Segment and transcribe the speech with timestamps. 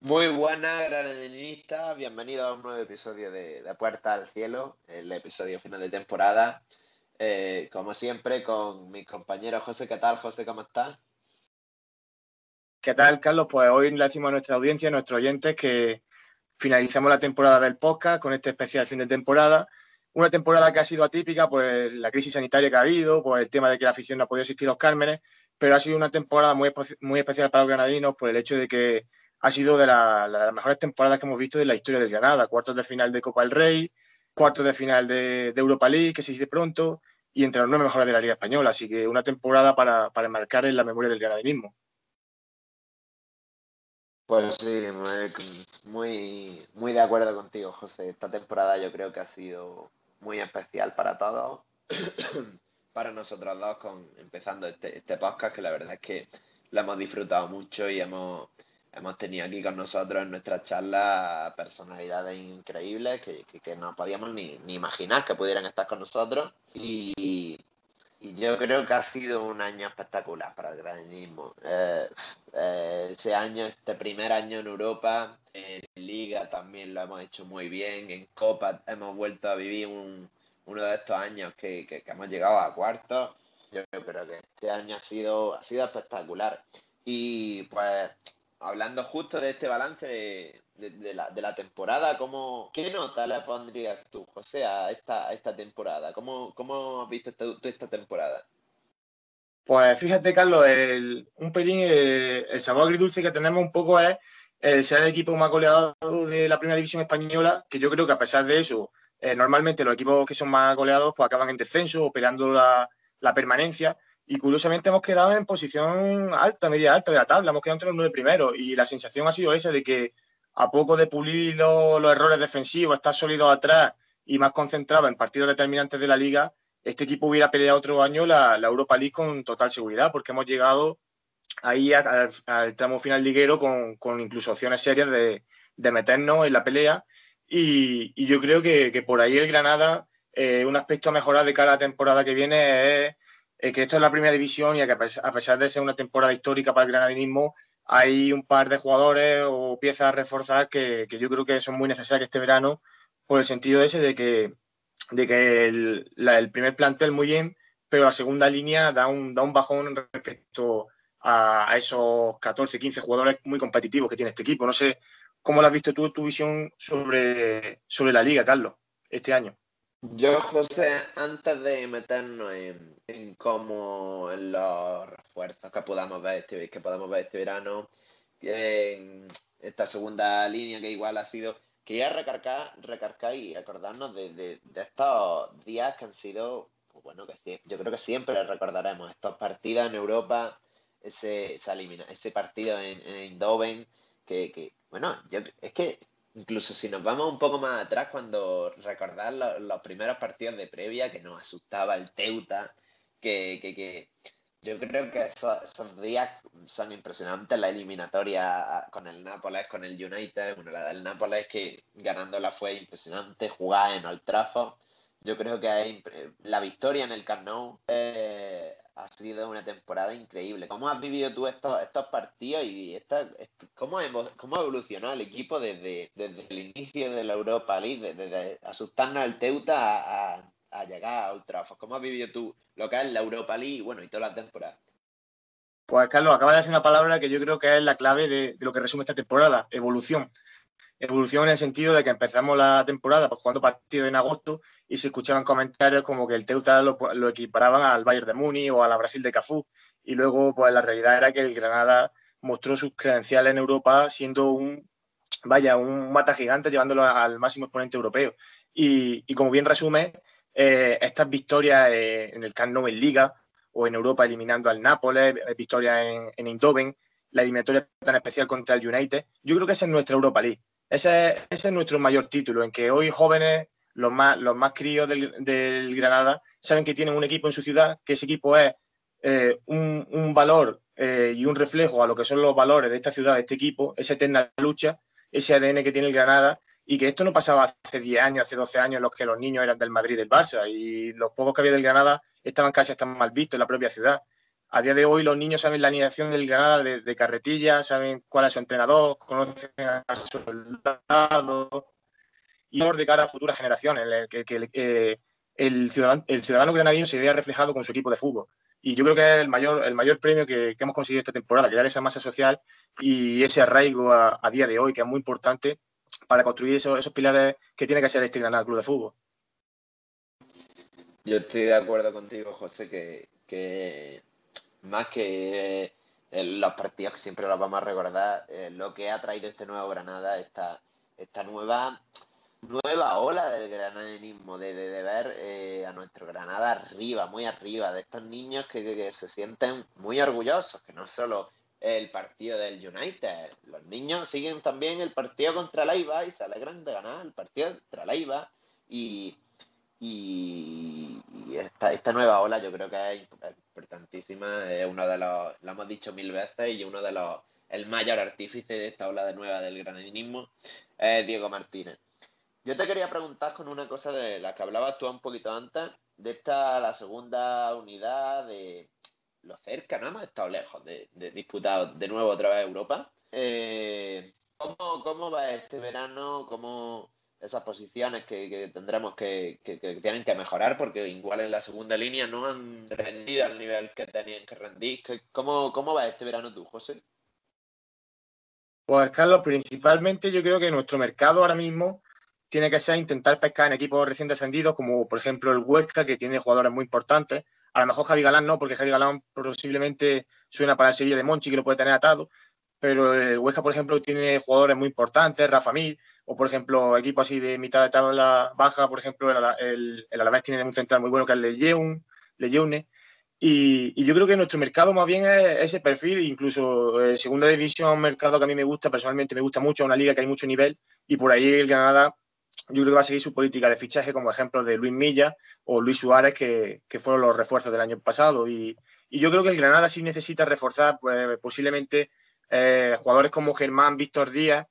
[0.00, 1.96] Muy buenas, granadenistas.
[1.96, 6.62] Bienvenidos a un nuevo episodio de, Puerta al Cielo, el episodio final de temporada.
[7.18, 9.88] Eh, como siempre, con mi compañero José.
[9.88, 10.44] ¿Qué tal, José?
[10.44, 10.98] ¿Cómo estás?
[12.82, 13.46] ¿Qué tal, Carlos?
[13.48, 16.02] Pues hoy le decimos a nuestra audiencia, a nuestros oyentes, que
[16.56, 19.66] finalizamos la temporada del podcast con este especial fin de temporada.
[20.12, 23.48] Una temporada que ha sido atípica por la crisis sanitaria que ha habido, por el
[23.48, 25.20] tema de que la afición no ha podido asistir a los Cármenes,
[25.56, 28.66] pero ha sido una temporada muy, muy especial para los granadinos por el hecho de
[28.66, 29.06] que
[29.40, 32.46] ha sido de, las mejores temporadas que hemos visto de la historia del Granada.
[32.48, 33.92] Cuartos de final de Copa del Rey,
[34.34, 37.00] cuartos de final de, Europa League, que se dice pronto,
[37.32, 38.70] y entre los nueve mejores de la Liga Española.
[38.70, 41.74] Así que una temporada para, para marcar en la memoria del granadinismo.
[44.26, 44.86] Pues sí,
[45.84, 48.10] muy, muy de acuerdo contigo, José.
[48.10, 51.60] Esta temporada yo creo que ha sido muy especial para todos,
[52.92, 56.28] para nosotros dos, con empezando este, este podcast, que la verdad es que
[56.70, 58.48] lo hemos disfrutado mucho y hemos,
[58.92, 64.58] hemos tenido aquí con nosotros en nuestra charla personalidades increíbles que, que, no podíamos ni,
[64.58, 66.52] ni, imaginar que pudieran estar con nosotros.
[66.74, 67.58] Y,
[68.20, 71.54] y yo creo que ha sido un año espectacular para el graninismo.
[71.64, 72.08] Eh,
[72.52, 77.70] eh, ese año, este primer año en Europa, en Liga también lo hemos hecho muy
[77.70, 80.28] bien, en Copa hemos vuelto a vivir un,
[80.66, 83.34] uno de estos años que, que, hemos llegado a cuartos.
[83.72, 86.62] Yo creo que este año ha sido, ha sido espectacular.
[87.04, 88.10] Y pues
[88.58, 93.98] hablando justo de este balance de, la, de la temporada, ¿cómo, ¿qué nota le pondrías
[94.10, 96.12] tú, José, a esta, esta temporada?
[96.12, 98.46] ¿Cómo, ¿Cómo has visto esta, esta temporada?
[99.64, 104.18] Pues fíjate, Carlos, el, un pelín, eh, el, sabor agridulce que tenemos un poco es
[104.58, 105.94] el ser el equipo más goleado
[106.28, 109.84] de la primera división española, que yo creo que a pesar de eso, eh, normalmente
[109.84, 112.88] los equipos que son más goleados pues acaban en descenso, operando la,
[113.20, 113.96] la permanencia.
[114.26, 117.88] Y curiosamente hemos quedado en posición alta, media alta de la tabla, hemos quedado entre
[117.88, 118.52] los nueve primeros.
[118.56, 120.14] Y la sensación ha sido esa de que
[120.60, 123.94] a poco de pulir los, errores defensivos, estar sólido atrás
[124.26, 126.52] y más concentrado en partidos determinantes de la liga,
[126.84, 130.98] este equipo hubiera peleado otro año la, Europa League con total seguridad, porque hemos llegado
[131.62, 135.42] ahí al, tramo final liguero con, incluso opciones serias de,
[135.90, 137.06] meternos en la pelea.
[137.48, 141.70] Y, yo creo que, por ahí el Granada, eh, un aspecto a mejorar de cara
[141.70, 145.32] a la temporada que viene es, que esto es la primera división y que a
[145.32, 147.54] pesar de ser una temporada histórica para el granadinismo,
[147.92, 151.88] hay un par de jugadores o piezas a reforzar que, yo creo que son muy
[151.88, 152.80] necesarias este verano,
[153.26, 154.54] por el sentido ese de que,
[155.10, 157.56] de que el, primer plantel muy bien,
[157.88, 160.86] pero la segunda línea da un, da un bajón respecto
[161.20, 164.66] a, esos 14, 15 jugadores muy competitivos que tiene este equipo.
[164.66, 165.00] No sé
[165.42, 168.74] cómo lo has visto tú, tu visión sobre, sobre la liga, Carlos,
[169.08, 169.58] este año.
[170.02, 176.70] Yo, José, antes de meternos en, en cómo en los refuerzos que podamos ver este,
[176.70, 177.90] que podamos ver este verano,
[178.40, 179.28] en
[179.58, 185.94] esta segunda línea que igual ha sido, quería recargar, recargar y acordarnos de, estos días
[185.98, 190.58] que han sido, pues bueno, que yo creo que siempre recordaremos estos partidos en Europa,
[191.02, 193.38] ese, ese partido en, en
[194.24, 195.98] que, que bueno, yo, es que
[196.34, 201.10] Incluso si nos vamos un poco más atrás, cuando recordar los primeros partidos de previa,
[201.10, 202.72] que nos asustaba el Teuta,
[203.20, 204.10] que, que,
[204.62, 206.30] yo creo que esos, días
[206.64, 211.84] son impresionantes, la eliminatoria con el Nápoles, con el United, bueno, la del Nápoles que
[211.94, 214.74] ganándola fue impresionante, jugar en Old Trafford,
[215.22, 216.02] yo creo que hay,
[216.44, 217.48] la victoria en el Camp
[217.86, 220.68] eh, ha sido una temporada increíble.
[220.68, 223.28] ¿Cómo has vivido tú estos, partidos y esta,
[223.74, 229.36] cómo, ha evolucionado el equipo desde, el inicio de la Europa League, desde, asustarnos al
[229.36, 231.78] Teuta a, a, llegar a Ultrafos?
[231.78, 234.78] ¿Cómo has vivido tú lo que es la Europa League bueno, y toda la temporada?
[235.86, 238.56] Pues Carlos, acaba de decir una palabra que yo creo que es la clave de
[238.60, 240.30] lo que resume esta temporada, evolución
[241.00, 244.98] evolución en el sentido de que empezamos la temporada pues, jugando partidos en agosto y
[244.98, 248.88] se escuchaban comentarios como que el Teuta lo, equiparaban al Bayern de Muni o a
[248.88, 249.66] la Brasil de Cafú.
[250.04, 254.52] Y luego pues la realidad era que el Granada mostró sus credenciales en Europa siendo
[254.52, 254.88] un
[255.44, 258.34] vaya un mata gigante llevándolo al máximo exponente europeo.
[258.74, 260.12] Y, como bien resume
[260.54, 263.34] eh, estas victorias eh, en el Camp Nou Liga
[263.72, 266.96] o en Europa eliminando al Nápoles victorias en, en Eindhoven
[267.30, 270.60] la eliminatoria tan especial contra el United yo creo que esa es nuestra Europa League
[270.90, 275.94] ese, es nuestro mayor título, en que hoy jóvenes, los más, los más críos del,
[275.94, 278.74] Granada, saben que tienen un equipo en su ciudad, que ese equipo es
[279.22, 283.12] eh, un, valor eh, y un reflejo a lo que son los valores de esta
[283.12, 285.00] ciudad, de este equipo, esa eterna lucha,
[285.30, 288.56] ese ADN que tiene el Granada y que esto no pasaba hace 10 años, hace
[288.56, 291.30] 12 años, en los que los niños eran del Madrid y del Barça y los
[291.32, 294.22] pocos que había del Granada estaban casi hasta mal vistos en la propia ciudad.
[294.70, 298.46] A día de hoy los niños saben la alineación del Granada de, carretilla, saben cuál
[298.46, 301.94] es su entrenador, conocen a su soldado
[302.70, 305.18] y de cara a futuras generaciones, que, que,
[305.56, 308.46] el, ciudadano, el ciudadano granadino se vea reflejado con su equipo de fútbol.
[308.80, 311.84] Y yo creo que es el mayor, el premio que, hemos conseguido esta temporada, crear
[311.84, 312.60] esa masa social
[312.98, 315.80] y ese arraigo a, día de hoy, que es muy importante
[316.26, 319.12] para construir esos, esos pilares que tiene que ser este Granada Club de Fútbol.
[321.24, 324.22] Yo estoy de acuerdo contigo, José, que,
[324.82, 325.92] más que
[326.30, 329.66] eh, los partidos que siempre los vamos a recordar, eh, lo que ha traído este
[329.66, 330.80] nuevo Granada, esta,
[331.16, 332.00] esta nueva
[332.62, 338.00] nueva ola del granadenismo, de, de, ver eh, a nuestro Granada arriba, muy arriba, de
[338.00, 341.50] estos niños que, se sienten muy orgullosos, que no solo
[341.80, 346.44] el partido del United, los niños siguen también el partido contra la IVA y se
[346.44, 348.50] alegran de ganar el partido contra la IVA
[348.88, 349.38] y,
[349.98, 351.22] y,
[351.54, 353.28] esta, esta, nueva ola yo creo que es
[353.70, 357.86] importantísima, es uno de los, lo hemos dicho mil veces y uno de los, el
[357.86, 360.50] mayor artífice de esta ola de nueva del granadenismo
[360.98, 361.98] es Diego Martínez
[362.62, 365.90] yo te quería preguntar con una cosa de la que hablabas tú un poquito antes,
[366.16, 368.90] de esta, la segunda unidad, de
[369.42, 373.10] lo cerca, no hemos estado lejos de, disputar de nuevo otra vez Europa.
[373.32, 376.44] Eh, ¿cómo, va este verano?
[376.46, 380.76] ¿Cómo esas posiciones que, tendremos que, que, tienen que mejorar?
[380.76, 385.00] Porque igual en la segunda línea no han rendido al nivel que tenían que rendir.
[385.32, 387.02] ¿Cómo, cómo va este verano tú, José?
[388.84, 392.02] Pues Carlos, principalmente yo creo que nuestro mercado ahora mismo
[392.48, 396.16] tiene que ser intentar pescar en equipos recién descendidos, como por ejemplo el Huesca, que
[396.16, 397.44] tiene jugadores muy importantes.
[397.72, 401.22] A lo mejor Javi Galán no, porque Javi Galán posiblemente suena para el Sevilla de
[401.22, 402.28] Monchi, que lo puede tener atado.
[402.80, 407.26] Pero el Huesca, por ejemplo, tiene jugadores muy importantes, Rafa Mir, o por ejemplo, equipos
[407.26, 411.10] así de mitad de tabla baja, por ejemplo, el, el, Alavés tiene un central muy
[411.10, 412.02] bueno que es Lejeune.
[412.38, 412.88] Lejeune.
[413.38, 417.46] Y, y, yo creo que nuestro mercado más bien es ese perfil, incluso eh, segunda
[417.48, 420.20] división, un mercado que a mí me gusta, personalmente me gusta mucho, una liga que
[420.20, 422.14] hay mucho nivel, y por ahí el Granada
[422.68, 425.36] yo creo que va a seguir su política de fichaje como ejemplo de Luis Milla
[425.64, 428.48] o Luis Suárez, que, fueron los refuerzos del año pasado.
[428.48, 428.76] Y,
[429.10, 432.10] yo creo que el Granada sí necesita reforzar pues, posiblemente
[432.50, 434.66] eh, jugadores como Germán, Víctor Díaz.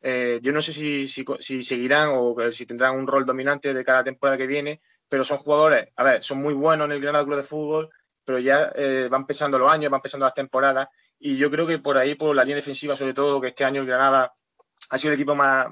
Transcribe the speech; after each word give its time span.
Eh, 0.00 0.38
yo 0.42 0.52
no 0.52 0.60
sé 0.60 0.72
si, 0.72 1.06
seguirán 1.08 2.10
o 2.12 2.36
si 2.50 2.66
tendrán 2.66 2.96
un 2.96 3.06
rol 3.06 3.24
dominante 3.24 3.72
de 3.72 3.84
cada 3.84 4.04
temporada 4.04 4.36
que 4.36 4.46
viene, 4.46 4.80
pero 5.08 5.24
son 5.24 5.38
jugadores, 5.38 5.88
a 5.96 6.04
ver, 6.04 6.22
son 6.22 6.38
muy 6.38 6.54
buenos 6.54 6.86
en 6.86 6.92
el 6.92 7.00
Granada 7.00 7.24
Club 7.24 7.36
de 7.36 7.42
Fútbol, 7.42 7.90
pero 8.24 8.38
ya 8.38 8.70
eh, 8.74 9.08
van 9.10 9.26
pesando 9.26 9.58
los 9.58 9.70
años, 9.70 9.90
van 9.90 10.02
pesando 10.02 10.26
las 10.26 10.34
temporadas. 10.34 10.88
Y 11.18 11.36
yo 11.36 11.50
creo 11.50 11.66
que 11.66 11.78
por 11.78 11.96
ahí, 11.96 12.14
por 12.14 12.34
la 12.36 12.44
línea 12.44 12.56
defensiva, 12.56 12.96
sobre 12.96 13.14
todo, 13.14 13.40
que 13.40 13.48
este 13.48 13.64
año 13.64 13.80
el 13.80 13.86
Granada 13.86 14.34
ha 14.90 14.98
sido 14.98 15.12
el 15.12 15.18
equipo 15.18 15.34
más, 15.34 15.66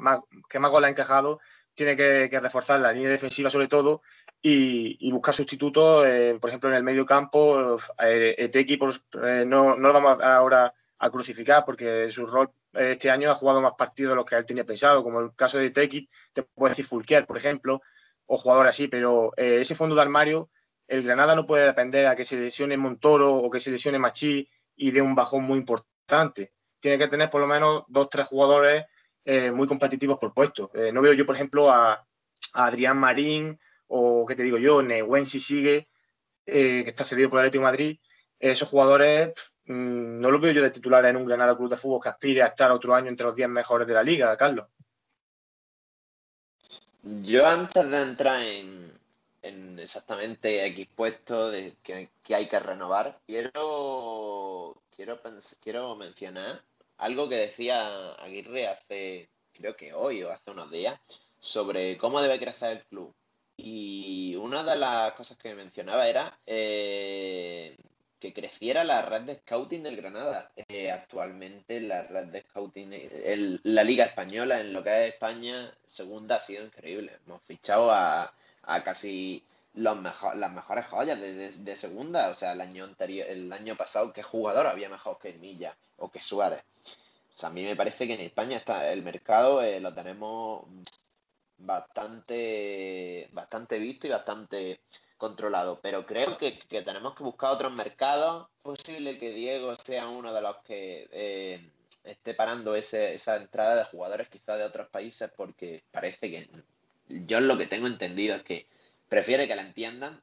que 0.48 0.58
más 0.58 0.70
goles 0.70 0.88
ha 0.88 0.90
encajado, 0.90 1.40
tiene 1.74 1.96
que, 1.96 2.40
reforzar 2.40 2.80
la 2.80 2.92
línea 2.92 3.10
defensiva 3.10 3.50
sobre 3.50 3.68
todo 3.68 4.02
y, 4.40 5.10
buscar 5.10 5.34
sustitutos, 5.34 6.06
eh, 6.06 6.38
por 6.40 6.50
ejemplo, 6.50 6.70
en 6.70 6.76
el 6.76 6.82
medio 6.82 7.06
campo. 7.06 7.76
Eh, 8.02 8.34
eh, 8.38 9.44
no, 9.46 9.76
no, 9.76 9.88
lo 9.88 9.92
vamos 9.92 10.18
ahora 10.22 10.74
a 11.02 11.10
crucificar 11.10 11.64
porque 11.64 12.08
su 12.08 12.26
rol 12.26 12.50
este 12.72 13.10
año 13.10 13.30
ha 13.30 13.34
jugado 13.34 13.60
más 13.60 13.72
partidos 13.76 14.12
de 14.12 14.16
los 14.16 14.24
que 14.24 14.36
él 14.36 14.46
tenía 14.46 14.64
pensado, 14.64 15.02
como 15.02 15.20
el 15.20 15.34
caso 15.34 15.58
de 15.58 15.66
Eteki, 15.66 16.08
te 16.32 16.44
puedo 16.44 16.70
decir 16.70 16.84
Fulquier, 16.84 17.26
por 17.26 17.36
ejemplo, 17.36 17.82
o 18.26 18.38
jugadores 18.38 18.70
así, 18.70 18.86
pero 18.88 19.32
ese 19.36 19.74
fondo 19.74 19.96
de 19.96 20.02
armario, 20.02 20.48
el 20.86 21.02
Granada 21.02 21.34
no 21.34 21.46
puede 21.46 21.66
depender 21.66 22.06
a 22.06 22.14
que 22.14 22.24
se 22.24 22.36
lesione 22.36 22.76
Montoro 22.76 23.34
o 23.34 23.50
que 23.50 23.58
se 23.58 23.70
lesione 23.70 23.98
Machi 23.98 24.48
y 24.76 24.90
de 24.90 25.02
un 25.02 25.14
bajón 25.14 25.42
muy 25.42 25.58
importante. 25.58 26.52
Tiene 26.80 26.98
que 26.98 27.08
tener 27.08 27.30
por 27.30 27.40
lo 27.40 27.46
menos 27.46 27.84
dos, 27.88 28.08
tres 28.08 28.26
jugadores 28.26 28.84
eh, 29.24 29.50
muy 29.50 29.66
competitivos 29.66 30.18
por 30.18 30.34
puesto. 30.34 30.70
Eh, 30.74 30.92
no 30.92 31.00
veo 31.00 31.12
yo, 31.14 31.26
por 31.26 31.34
ejemplo, 31.34 31.70
a, 31.70 32.06
Adrián 32.54 32.98
Marín 32.98 33.58
o, 33.86 34.26
¿qué 34.26 34.34
te 34.34 34.42
digo 34.42 34.58
yo? 34.58 34.82
Nehuen 34.82 35.24
si 35.26 35.40
sigue, 35.40 35.88
eh, 36.46 36.82
que 36.84 36.90
está 36.90 37.04
cedido 37.04 37.30
por 37.30 37.38
el 37.38 37.46
Atlético 37.46 37.64
Madrid. 37.64 37.98
Esos 38.38 38.68
jugadores 38.68 39.32
mm, 39.66 40.20
no 40.20 40.30
los 40.30 40.40
veo 40.40 40.52
yo 40.52 40.62
de 40.62 40.70
titular 40.70 41.04
en 41.06 41.16
un 41.16 41.26
Granada 41.26 41.56
Club 41.56 41.70
de 41.70 41.76
Fútbol 41.76 42.00
que 42.02 42.08
aspire 42.08 42.42
a 42.42 42.46
estar 42.46 42.70
otro 42.70 42.94
año 42.94 43.08
entre 43.08 43.26
los 43.26 43.36
10 43.36 43.48
mejores 43.48 43.86
de 43.86 43.94
la 43.94 44.02
liga, 44.02 44.36
Carlos. 44.36 44.66
Yo 47.02 47.46
antes 47.46 47.90
de 47.90 48.00
entrar 48.00 48.42
en, 48.42 49.78
exactamente 49.78 50.64
X 50.66 50.88
puesto 50.94 51.50
de 51.50 51.74
que, 51.82 52.08
hay 52.32 52.48
que 52.48 52.58
renovar, 52.60 53.18
quiero, 53.26 54.80
quiero, 54.94 55.20
quiero 55.60 55.96
mencionar 55.96 56.62
algo 56.98 57.28
que 57.28 57.36
decía 57.36 58.12
Aguirre 58.14 58.68
hace, 58.68 59.28
creo 59.52 59.74
que 59.74 59.92
hoy 59.92 60.22
o 60.22 60.30
hace 60.30 60.52
unos 60.52 60.70
días, 60.70 61.00
sobre 61.40 61.98
cómo 61.98 62.20
debe 62.22 62.38
crecer 62.38 62.70
el 62.78 62.84
club. 62.84 63.12
Y 63.56 64.36
una 64.36 64.62
de 64.62 64.76
las 64.76 65.12
cosas 65.14 65.36
que 65.36 65.54
mencionaba 65.54 66.06
era 66.06 66.38
eh, 66.46 67.76
que 68.22 68.32
creciera 68.32 68.84
la 68.84 69.02
red 69.02 69.22
de 69.22 69.34
scouting 69.40 69.82
del 69.82 69.96
Granada. 69.96 70.52
Eh, 70.68 70.92
actualmente 70.92 71.80
la 71.80 72.04
red 72.04 72.26
de 72.26 72.42
scouting, 72.42 73.60
la 73.64 73.82
Liga 73.82 74.04
Española, 74.04 74.60
en 74.60 74.72
lo 74.72 74.80
que 74.80 74.90
es 74.90 75.14
España, 75.14 75.74
segunda 75.84 76.36
ha 76.36 76.38
sido 76.38 76.64
increíble. 76.64 77.18
Hemos 77.26 77.42
fichado 77.42 77.90
a, 77.90 78.32
casi 78.84 79.44
las 79.74 80.52
mejores 80.52 80.86
joyas 80.86 81.20
de, 81.20 81.74
segunda. 81.74 82.28
O 82.28 82.34
sea, 82.34 82.52
el 82.52 82.60
año 82.60 82.84
anterior, 82.84 83.26
el 83.28 83.52
año 83.52 83.76
pasado, 83.76 84.12
¿qué 84.12 84.22
jugador 84.22 84.68
había 84.68 84.88
mejor 84.88 85.18
que 85.18 85.32
Milla 85.32 85.74
o 85.96 86.08
que 86.08 86.20
Suárez? 86.20 86.62
O 87.34 87.36
sea, 87.36 87.48
a 87.48 87.52
mí 87.52 87.64
me 87.64 87.74
parece 87.74 88.06
que 88.06 88.14
en 88.14 88.20
España 88.20 88.58
está 88.58 88.92
el 88.92 89.02
mercado 89.02 89.62
eh, 89.62 89.80
lo 89.80 89.92
tenemos 89.92 90.64
bastante, 91.58 93.28
bastante 93.32 93.78
visto 93.80 94.06
y 94.06 94.10
bastante 94.10 94.80
controlado. 95.22 95.78
Pero 95.80 96.04
creo 96.04 96.36
que, 96.36 96.58
tenemos 96.68 97.14
que 97.14 97.22
buscar 97.22 97.52
otros 97.52 97.72
mercados. 97.72 98.48
Es 98.56 98.62
posible 98.62 99.18
que 99.18 99.30
Diego 99.30 99.72
sea 99.76 100.08
uno 100.08 100.34
de 100.34 100.42
los 100.42 100.56
que 100.64 101.08
eh, 101.12 101.70
esté 102.02 102.34
parando 102.34 102.74
ese, 102.74 103.12
esa 103.12 103.36
entrada 103.36 103.76
de 103.76 103.84
jugadores 103.84 104.28
quizás 104.28 104.58
de 104.58 104.64
otros 104.64 104.88
países 104.88 105.30
porque 105.36 105.84
parece 105.92 106.28
que 106.28 106.50
yo 107.08 107.38
lo 107.38 107.56
que 107.56 107.68
tengo 107.68 107.86
entendido 107.86 108.34
es 108.34 108.42
que 108.42 108.66
prefiere 109.08 109.46
que 109.46 109.54
la 109.54 109.62
entiendan 109.62 110.20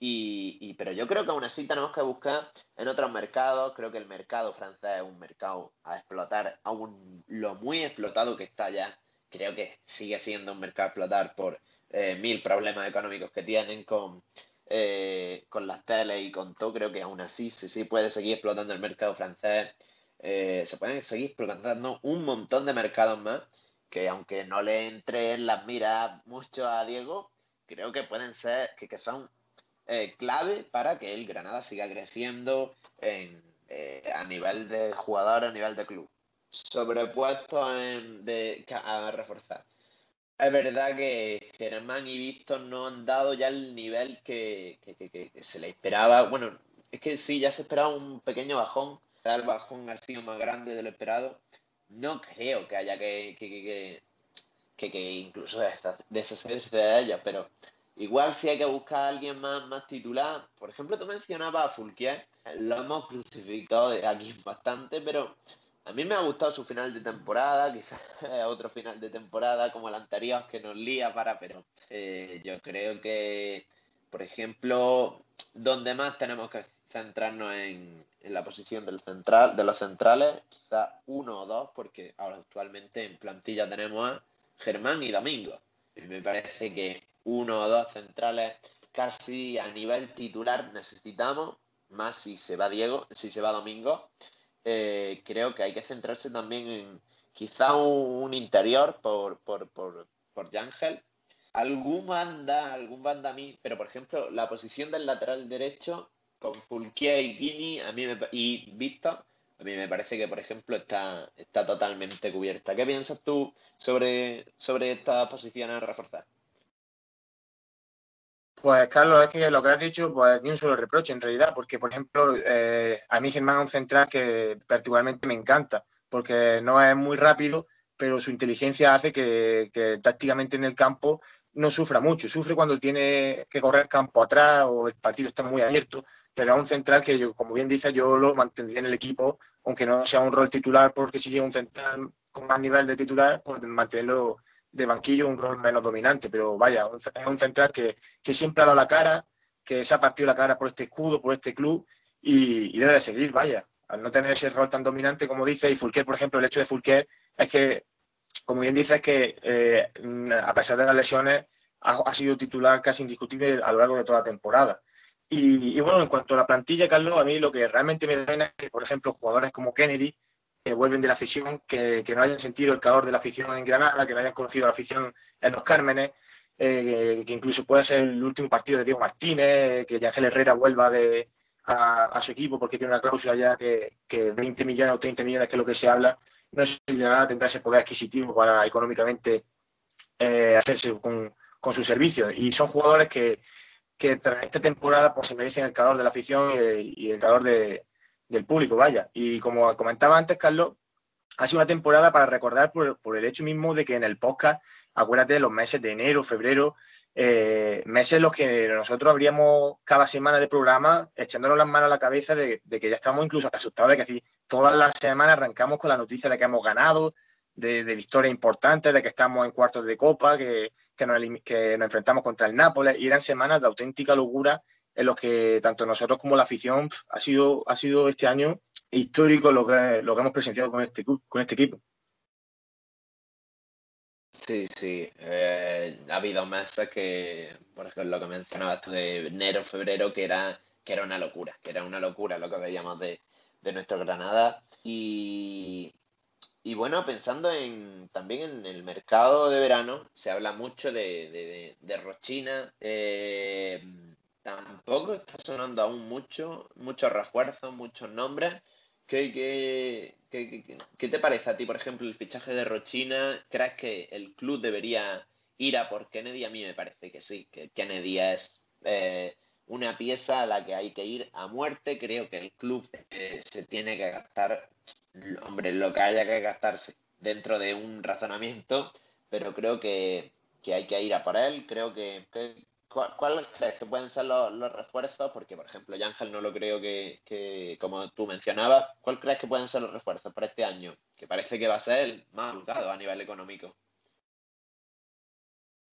y, 0.00 0.74
pero 0.74 0.92
yo 0.92 1.06
creo 1.06 1.24
que 1.24 1.30
aún 1.30 1.44
así 1.44 1.66
tenemos 1.66 1.94
que 1.94 2.00
buscar 2.02 2.50
en 2.76 2.88
otros 2.88 3.12
mercados. 3.12 3.74
Creo 3.76 3.92
que 3.92 3.98
el 3.98 4.06
mercado 4.06 4.52
francés 4.54 4.96
es 4.96 5.02
un 5.02 5.18
mercado 5.18 5.72
a 5.84 5.98
explotar, 5.98 6.58
aún 6.64 7.22
lo 7.28 7.54
muy 7.56 7.84
explotado 7.84 8.36
que 8.36 8.44
está 8.44 8.70
ya. 8.70 8.98
Creo 9.28 9.54
que 9.54 9.78
sigue 9.84 10.18
siendo 10.18 10.52
un 10.52 10.58
mercado 10.58 10.86
a 10.86 10.88
explotar 10.88 11.34
por 11.36 11.60
eh, 11.90 12.14
mil 12.16 12.40
problemas 12.40 12.88
económicos 12.88 13.30
que 13.32 13.42
tienen 13.42 13.84
con, 13.84 14.22
eh, 14.66 15.44
con 15.48 15.66
las 15.66 15.84
teles 15.84 16.22
y 16.22 16.30
con 16.32 16.54
todo. 16.54 16.72
Creo 16.72 16.92
que 16.92 17.02
aún 17.02 17.20
así 17.20 17.50
sí, 17.50 17.68
sí 17.68 17.84
puede 17.84 18.10
seguir 18.10 18.34
explotando 18.34 18.72
el 18.72 18.80
mercado 18.80 19.14
francés. 19.14 19.74
Eh, 20.20 20.64
se 20.66 20.76
pueden 20.76 21.02
seguir 21.02 21.26
explotando 21.26 21.98
un 22.02 22.24
montón 22.24 22.64
de 22.64 22.72
mercados 22.72 23.18
más. 23.18 23.42
que 23.88 24.08
aunque 24.08 24.44
no 24.44 24.62
le 24.62 24.86
entre 24.86 25.34
en 25.34 25.46
las 25.46 25.66
miras 25.66 26.24
mucho 26.26 26.68
a 26.68 26.84
Diego, 26.84 27.30
creo 27.66 27.90
que 27.92 28.04
pueden 28.04 28.32
ser, 28.32 28.70
que, 28.78 28.86
que 28.88 28.96
son 28.96 29.28
eh, 29.86 30.14
clave 30.16 30.64
para 30.64 30.98
que 30.98 31.12
el 31.12 31.26
Granada 31.26 31.60
siga 31.60 31.88
creciendo 31.88 32.74
en, 32.98 33.42
a 34.14 34.24
nivel 34.24 34.68
de 34.68 34.92
jugador, 34.92 35.44
a 35.44 35.52
nivel 35.52 35.74
de 35.76 35.86
club. 35.86 36.08
Sobrepuesto 36.50 37.76
en, 37.76 38.24
de, 38.24 38.64
a 38.70 39.10
reforzar. 39.10 39.64
Es 40.40 40.50
verdad 40.50 40.96
que 40.96 41.52
Germán 41.58 42.06
y 42.06 42.16
Víctor 42.16 42.62
no 42.62 42.86
han 42.86 43.04
dado 43.04 43.34
ya 43.34 43.48
el 43.48 43.74
nivel 43.74 44.22
que, 44.24 44.78
se 45.38 45.58
le 45.58 45.68
esperaba. 45.68 46.22
Bueno, 46.30 46.58
es 46.90 46.98
que 46.98 47.18
sí, 47.18 47.38
ya 47.38 47.50
se 47.50 47.60
esperaba 47.60 47.88
un 47.88 48.20
pequeño 48.20 48.56
bajón. 48.56 48.98
El 49.22 49.42
bajón 49.42 49.90
ha 49.90 49.98
sido 49.98 50.22
más 50.22 50.38
grande 50.38 50.74
de 50.74 50.82
lo 50.82 50.88
esperado. 50.88 51.38
No 51.90 52.22
creo 52.22 52.66
que 52.66 52.74
haya 52.74 52.98
que, 52.98 53.36
que, 53.38 54.90
que, 54.90 55.10
incluso 55.12 55.60
deshacerse 56.08 56.74
de 56.74 57.00
ella, 57.00 57.20
pero 57.22 57.50
igual 57.96 58.32
si 58.32 58.48
hay 58.48 58.56
que 58.56 58.64
buscar 58.64 59.00
a 59.00 59.08
alguien 59.08 59.38
más, 59.42 59.66
más 59.66 59.86
titular. 59.88 60.48
Por 60.58 60.70
ejemplo, 60.70 60.96
tú 60.96 61.04
mencionabas 61.04 61.66
a 61.66 61.68
Fulquier. 61.68 62.26
Lo 62.56 62.76
hemos 62.76 63.08
crucificado 63.08 63.90
aquí 64.08 64.32
bastante, 64.42 65.02
pero 65.02 65.36
a 65.84 65.92
mí 65.92 66.04
me 66.04 66.14
ha 66.14 66.20
gustado 66.20 66.52
su 66.52 66.64
final 66.64 66.92
de 66.92 67.00
temporada, 67.00 67.72
quizás 67.72 68.00
otro 68.46 68.70
final 68.70 69.00
de 69.00 69.10
temporada 69.10 69.72
como 69.72 69.88
el 69.88 69.94
anterior 69.94 70.46
que 70.48 70.60
nos 70.60 70.76
lía 70.76 71.12
para, 71.12 71.38
pero 71.38 71.64
eh, 71.88 72.40
yo 72.44 72.60
creo 72.60 73.00
que, 73.00 73.66
por 74.10 74.22
ejemplo, 74.22 75.22
donde 75.54 75.94
más 75.94 76.16
tenemos 76.16 76.50
que 76.50 76.64
centrarnos 76.90 77.54
en, 77.54 78.04
la 78.24 78.44
posición 78.44 78.84
del 78.84 79.00
central, 79.00 79.56
de 79.56 79.64
los 79.64 79.78
centrales, 79.78 80.42
quizás 80.50 80.90
uno 81.06 81.40
o 81.40 81.46
dos, 81.46 81.70
porque 81.74 82.14
ahora 82.18 82.36
actualmente 82.36 83.06
en 83.06 83.16
plantilla 83.16 83.66
tenemos 83.66 84.10
a 84.10 84.22
Germán 84.58 85.02
y 85.02 85.10
Domingo. 85.10 85.58
Y 85.96 86.02
me 86.02 86.20
parece 86.20 86.74
que 86.74 87.02
uno 87.24 87.60
o 87.62 87.68
dos 87.68 87.90
centrales 87.92 88.56
casi 88.92 89.58
a 89.58 89.68
nivel 89.68 90.12
titular 90.12 90.70
necesitamos, 90.74 91.56
más 91.88 92.16
si 92.16 92.36
se 92.36 92.56
va 92.56 92.68
Diego, 92.68 93.06
si 93.10 93.30
se 93.30 93.40
va 93.40 93.52
Domingo. 93.52 94.10
Eh, 94.64 95.22
creo 95.24 95.54
que 95.54 95.62
hay 95.62 95.72
que 95.72 95.82
centrarse 95.82 96.30
también 96.30 96.66
en 96.68 97.00
quizá 97.32 97.74
un, 97.74 98.34
interior 98.34 98.98
por, 99.02 99.38
por, 99.40 99.68
por, 99.70 100.06
por 100.34 100.50
Yangel. 100.50 101.02
Algún 101.52 102.06
banda, 102.06 102.72
algún 102.72 103.02
banda 103.02 103.30
a 103.30 103.32
mí, 103.32 103.58
pero 103.62 103.76
por 103.76 103.86
ejemplo, 103.86 104.30
la 104.30 104.48
posición 104.48 104.90
del 104.90 105.06
lateral 105.06 105.48
derecho 105.48 106.10
con 106.38 106.60
Fulquier 106.62 107.24
y 107.24 107.36
Guini 107.36 107.80
a 107.80 107.92
mí 107.92 108.06
y 108.32 108.70
Víctor, 108.72 109.24
a 109.58 109.64
mí 109.64 109.76
me 109.76 109.88
parece 109.88 110.16
que, 110.16 110.26
por 110.26 110.38
ejemplo, 110.38 110.76
está, 110.76 111.30
está 111.36 111.66
totalmente 111.66 112.32
cubierta. 112.32 112.74
¿Qué 112.74 112.86
piensas 112.86 113.20
tú 113.22 113.52
sobre, 113.76 114.46
sobre 114.56 114.92
esta 114.92 115.28
posición 115.28 115.70
a 115.70 115.80
reforzar? 115.80 116.24
Pues 118.62 118.88
Carlos, 118.88 119.24
es 119.24 119.30
que 119.30 119.50
lo 119.50 119.62
que 119.62 119.70
has 119.70 119.80
dicho, 119.80 120.12
pues 120.12 120.42
ni 120.42 120.50
un 120.50 120.56
solo 120.56 120.76
reproche 120.76 121.14
en 121.14 121.20
realidad, 121.20 121.52
porque 121.54 121.78
por 121.78 121.90
ejemplo, 121.90 122.34
eh, 122.36 123.00
a 123.08 123.18
mí 123.18 123.30
Germán 123.30 123.56
es 123.56 123.62
un 123.62 123.68
central 123.68 124.06
que 124.10 124.58
particularmente 124.66 125.26
me 125.26 125.32
encanta, 125.34 125.84
porque 126.10 126.60
no 126.62 126.82
es 126.82 126.94
muy 126.94 127.16
rápido, 127.16 127.66
pero 127.96 128.20
su 128.20 128.30
inteligencia 128.30 128.94
hace 128.94 129.12
que, 129.12 129.70
tácticamente 130.02 130.56
en 130.56 130.64
el 130.64 130.74
campo 130.74 131.22
no 131.54 131.70
sufra 131.70 132.00
mucho, 132.00 132.28
sufre 132.28 132.54
cuando 132.54 132.78
tiene 132.78 133.46
que 133.48 133.60
correr 133.62 133.88
campo 133.88 134.22
atrás 134.22 134.66
o 134.68 134.88
el 134.88 134.94
partido 134.94 135.28
está 135.28 135.42
muy 135.42 135.62
abierto, 135.62 136.04
pero 136.34 136.54
es 136.54 136.60
un 136.60 136.66
central 136.66 137.02
que 137.02 137.18
yo, 137.18 137.34
como 137.34 137.54
bien 137.54 137.68
dice, 137.68 137.92
yo 137.94 138.18
lo 138.18 138.34
mantendría 138.34 138.80
en 138.80 138.86
el 138.86 138.94
equipo, 138.94 139.38
aunque 139.64 139.86
no 139.86 140.04
sea 140.04 140.20
un 140.20 140.32
rol 140.32 140.50
titular, 140.50 140.92
porque 140.92 141.18
si 141.18 141.30
llega 141.30 141.44
un 141.44 141.52
central 141.52 142.10
con 142.30 142.46
más 142.46 142.60
nivel 142.60 142.86
de 142.86 142.96
titular, 142.96 143.42
pues 143.42 143.62
mantenerlo 143.62 144.36
de 144.72 144.86
banquillo 144.86 145.28
un 145.28 145.38
rol 145.38 145.58
menos 145.58 145.82
dominante, 145.82 146.30
pero 146.30 146.56
vaya, 146.56 146.88
es 146.96 147.26
un 147.26 147.38
central 147.38 147.72
que, 147.72 147.96
siempre 148.32 148.62
ha 148.62 148.66
dado 148.66 148.76
la 148.76 148.86
cara, 148.86 149.24
que 149.64 149.84
se 149.84 149.94
ha 149.94 150.00
partido 150.00 150.26
la 150.26 150.34
cara 150.34 150.56
por 150.56 150.68
este 150.68 150.84
escudo, 150.84 151.20
por 151.20 151.32
este 151.32 151.54
club 151.54 151.86
y, 152.20 152.78
debe 152.78 152.94
de 152.94 153.00
seguir, 153.00 153.32
vaya, 153.32 153.66
al 153.88 154.02
no 154.02 154.10
tener 154.10 154.32
ese 154.32 154.50
rol 154.50 154.68
tan 154.68 154.82
dominante 154.82 155.26
como 155.26 155.44
dice, 155.44 155.70
y 155.70 155.76
Fulquer, 155.76 156.04
por 156.04 156.14
ejemplo, 156.14 156.38
el 156.38 156.46
hecho 156.46 156.60
de 156.60 156.66
Fulquer 156.66 157.08
es 157.36 157.48
que, 157.48 157.86
como 158.44 158.60
bien 158.60 158.74
dice, 158.74 158.96
es 158.96 159.00
que 159.00 159.36
eh, 159.42 159.90
a 160.42 160.54
pesar 160.54 160.76
de 160.76 160.84
las 160.84 160.94
lesiones 160.94 161.46
ha, 161.80 162.14
sido 162.14 162.36
titular 162.36 162.80
casi 162.82 163.02
indiscutible 163.02 163.60
a 163.62 163.72
lo 163.72 163.78
largo 163.78 163.96
de 163.96 164.04
toda 164.04 164.20
la 164.20 164.24
temporada. 164.24 164.80
Y, 165.28 165.78
y, 165.78 165.80
bueno, 165.80 166.02
en 166.02 166.08
cuanto 166.08 166.34
a 166.34 166.38
la 166.38 166.46
plantilla, 166.46 166.88
Carlos, 166.88 167.16
a 167.18 167.24
mí 167.24 167.38
lo 167.38 167.50
que 167.52 167.66
realmente 167.68 168.06
me 168.06 168.16
da 168.16 168.34
es 168.34 168.52
que, 168.56 168.70
por 168.70 168.82
ejemplo, 168.82 169.12
jugadores 169.12 169.52
como 169.52 169.72
Kennedy, 169.72 170.14
que 170.62 170.74
vuelven 170.74 171.00
de 171.00 171.08
la 171.08 171.14
afición, 171.14 171.62
que, 171.66 172.04
no 172.14 172.22
hayan 172.22 172.38
sentido 172.38 172.74
el 172.74 172.80
calor 172.80 173.04
de 173.04 173.12
la 173.12 173.18
afición 173.18 173.56
en 173.56 173.64
Granada, 173.64 174.06
que 174.06 174.12
no 174.14 174.20
hayan 174.20 174.32
conocido 174.32 174.66
la 174.66 174.72
afición 174.72 175.12
en 175.40 175.52
los 175.52 175.62
Cármenes, 175.62 176.12
eh, 176.58 177.24
que 177.26 177.32
incluso 177.32 177.64
pueda 177.64 177.82
ser 177.82 178.02
el 178.02 178.22
último 178.22 178.48
partido 178.48 178.78
de 178.78 178.84
Diego 178.84 179.00
Martínez, 179.00 179.86
que 179.86 180.04
Ángel 180.06 180.26
Herrera 180.26 180.52
vuelva 180.52 180.90
de, 180.90 181.30
a, 181.64 182.20
su 182.20 182.32
equipo 182.32 182.58
porque 182.58 182.76
tiene 182.78 182.92
una 182.92 183.00
cláusula 183.00 183.34
ya 183.34 183.56
que, 183.56 183.98
20 184.10 184.64
millones 184.64 184.94
o 184.94 184.98
30 184.98 185.24
millones, 185.24 185.48
que 185.48 185.56
es 185.56 185.58
lo 185.58 185.64
que 185.64 185.74
se 185.74 185.88
habla, 185.88 186.18
no 186.52 186.66
sé 186.66 186.78
si 186.86 186.96
Granada 186.96 187.28
tendrá 187.28 187.46
ese 187.46 187.60
poder 187.60 187.80
adquisitivo 187.80 188.34
para 188.34 188.66
económicamente 188.66 189.44
eh, 190.18 190.56
hacerse 190.58 190.98
con, 191.00 191.34
sus 191.72 191.86
servicios. 191.86 192.32
Y 192.36 192.52
son 192.52 192.68
jugadores 192.68 193.08
que, 193.08 193.40
que 193.96 194.16
tras 194.16 194.44
esta 194.44 194.60
temporada 194.60 195.14
pues, 195.14 195.28
se 195.28 195.34
merecen 195.34 195.64
el 195.64 195.72
calor 195.72 195.96
de 195.96 196.02
la 196.02 196.10
afición 196.10 196.52
y 196.78 197.10
el 197.10 197.18
calor 197.18 197.42
de, 197.42 197.84
del 198.30 198.46
público, 198.46 198.76
vaya. 198.76 199.10
Y 199.12 199.40
como 199.40 199.76
comentaba 199.76 200.16
antes, 200.16 200.38
Carlos, 200.38 200.72
ha 201.36 201.46
sido 201.46 201.58
una 201.58 201.66
temporada 201.66 202.12
para 202.12 202.26
recordar 202.26 202.72
por, 202.72 203.16
el 203.16 203.24
hecho 203.24 203.44
mismo 203.44 203.74
de 203.74 203.84
que 203.84 203.96
en 203.96 204.04
el 204.04 204.18
podcast, 204.18 204.62
acuérdate 204.94 205.34
de 205.34 205.40
los 205.40 205.50
meses 205.50 205.82
de 205.82 205.92
enero, 205.92 206.22
febrero, 206.22 206.76
eh, 207.14 207.82
meses 207.86 208.14
en 208.14 208.22
los 208.22 208.32
que 208.32 208.68
nosotros 208.68 209.10
habríamos 209.10 209.78
cada 209.84 210.06
semana 210.06 210.38
de 210.38 210.46
programa 210.46 211.10
echándonos 211.16 211.58
las 211.58 211.66
manos 211.66 211.86
a 211.86 211.90
la 211.90 211.98
cabeza 211.98 212.36
de, 212.36 212.62
que 212.68 212.88
ya 212.88 212.94
estamos 212.94 213.24
incluso 213.24 213.50
asustados 213.52 213.90
de 213.90 213.96
que 213.96 214.02
así 214.02 214.24
todas 214.46 214.76
las 214.76 214.94
semanas 214.94 215.36
arrancamos 215.36 215.78
con 215.78 215.88
la 215.88 215.96
noticia 215.96 216.30
de 216.30 216.38
que 216.38 216.44
hemos 216.44 216.64
ganado, 216.64 217.14
de, 217.54 217.82
de 217.82 217.94
victorias 217.96 218.32
importantes, 218.32 218.94
de 218.94 219.02
que 219.02 219.08
estamos 219.08 219.44
en 219.44 219.50
cuartos 219.50 219.84
de 219.84 219.96
copa, 219.96 220.38
que, 220.38 220.72
que, 220.94 221.04
nos, 221.04 221.20
que 221.44 221.76
nos 221.76 221.86
enfrentamos 221.86 222.22
contra 222.22 222.46
el 222.46 222.54
Nápoles, 222.54 222.96
y 222.96 223.08
eran 223.08 223.20
semanas 223.20 223.60
de 223.60 223.66
auténtica 223.66 224.14
locura 224.14 224.62
en 224.94 225.06
los 225.06 225.16
que 225.16 225.60
tanto 225.62 225.86
nosotros 225.86 226.18
como 226.18 226.36
la 226.36 226.42
afición 226.42 226.88
ha 227.08 227.20
sido, 227.20 227.62
ha 227.66 227.76
sido 227.76 228.08
este 228.08 228.26
año 228.26 228.60
histórico 228.90 229.52
lo 229.52 229.66
que, 229.66 230.00
lo 230.02 230.14
que 230.14 230.20
hemos 230.20 230.32
presenciado 230.32 230.70
con 230.70 230.82
este, 230.82 231.04
con 231.04 231.40
este 231.40 231.54
equipo. 231.54 231.80
Sí, 234.32 234.66
sí. 234.78 235.10
Eh, 235.18 236.00
ha 236.08 236.16
habido 236.16 236.46
meses 236.46 236.88
que, 236.88 237.56
por 237.74 237.86
ejemplo, 237.86 238.16
lo 238.16 238.20
que 238.20 238.30
mencionabas 238.30 238.80
de 238.86 239.26
enero, 239.26 239.64
febrero, 239.64 240.12
que 240.12 240.24
era, 240.24 240.60
que 240.84 240.92
era 240.92 241.02
una 241.02 241.18
locura, 241.18 241.56
que 241.62 241.70
era 241.70 241.84
una 241.84 242.00
locura 242.00 242.38
lo 242.38 242.48
que 242.48 242.56
veíamos 242.56 242.98
de, 243.00 243.20
de 243.60 243.72
nuestro 243.72 243.98
Granada. 243.98 244.62
Y, 244.82 245.94
y 246.62 246.74
bueno, 246.74 247.04
pensando 247.04 247.50
en, 247.52 248.08
también 248.12 248.50
en 248.50 248.66
el 248.66 248.82
mercado 248.82 249.50
de 249.50 249.60
verano, 249.60 250.08
se 250.12 250.30
habla 250.30 250.52
mucho 250.52 250.92
de, 250.92 251.30
de, 251.30 251.76
de 251.80 251.96
Rochina. 251.98 252.72
Eh, 252.80 253.82
tampoco 254.56 255.14
está 255.14 255.36
sonando 255.36 255.82
aún 255.82 256.08
mucho, 256.08 256.68
muchos 256.76 257.12
refuerzos, 257.12 257.74
muchos 257.74 258.10
nombres. 258.10 258.62
¿Qué, 259.06 259.32
qué, 259.32 260.14
qué, 260.30 260.78
qué, 260.96 261.08
te 261.08 261.18
parece 261.18 261.50
a 261.50 261.56
ti, 261.56 261.66
por 261.66 261.76
ejemplo, 261.76 262.06
el 262.06 262.14
fichaje 262.14 262.52
de 262.52 262.64
Rochina? 262.64 263.44
¿Crees 263.48 263.74
que 263.74 264.08
el 264.12 264.34
club 264.34 264.60
debería 264.60 265.26
ir 265.58 265.76
a 265.76 265.88
por 265.88 266.08
Kennedy? 266.08 266.44
A 266.44 266.50
mí 266.50 266.62
me 266.62 266.74
parece 266.74 267.10
que 267.10 267.20
sí, 267.20 267.48
que 267.50 267.70
Kennedy 267.70 268.18
es 268.20 268.54
eh, 268.84 269.36
una 269.66 269.96
pieza 269.96 270.42
a 270.42 270.46
la 270.46 270.64
que 270.64 270.74
hay 270.74 270.92
que 270.92 271.04
ir 271.04 271.28
a 271.32 271.48
muerte. 271.48 271.98
Creo 271.98 272.28
que 272.28 272.38
el 272.38 272.52
club 272.52 272.88
eh, 273.10 273.40
se 273.50 273.64
tiene 273.64 273.96
que 273.96 274.10
gastar, 274.10 274.68
hombre, 275.42 275.72
lo 275.72 275.92
que 275.92 276.00
haya 276.00 276.24
que 276.24 276.40
gastarse 276.40 276.94
dentro 277.18 277.58
de 277.58 277.74
un 277.74 278.02
razonamiento, 278.02 278.92
pero 279.28 279.54
creo 279.54 279.78
que, 279.78 280.32
que 280.62 280.74
hay 280.74 280.86
que 280.86 281.02
ir 281.02 281.14
a 281.14 281.24
por 281.24 281.36
él. 281.36 281.66
Creo 281.66 281.92
que, 281.92 282.26
¿Cuál, 282.90 283.46
crees 283.56 283.78
que 283.78 283.86
pueden 283.86 284.08
ser 284.08 284.24
los, 284.24 284.72
refuerzos? 284.72 285.30
Porque, 285.30 285.54
por 285.54 285.64
ejemplo, 285.64 285.94
Ángel 286.04 286.32
no 286.32 286.40
lo 286.40 286.52
creo 286.52 286.80
que, 286.80 287.78
como 287.80 288.10
tú 288.10 288.26
mencionabas, 288.26 288.88
¿cuál 289.00 289.20
crees 289.20 289.38
que 289.38 289.46
pueden 289.46 289.68
ser 289.68 289.82
los 289.82 289.92
refuerzos 289.92 290.34
para 290.34 290.48
este 290.48 290.64
año? 290.64 290.96
Que 291.16 291.28
parece 291.28 291.56
que 291.56 291.68
va 291.68 291.76
a 291.76 291.78
ser 291.78 291.98
el 291.98 292.26
más 292.32 292.52
buscado 292.52 292.90
a 292.90 292.96
nivel 292.96 293.20
económico. 293.20 293.76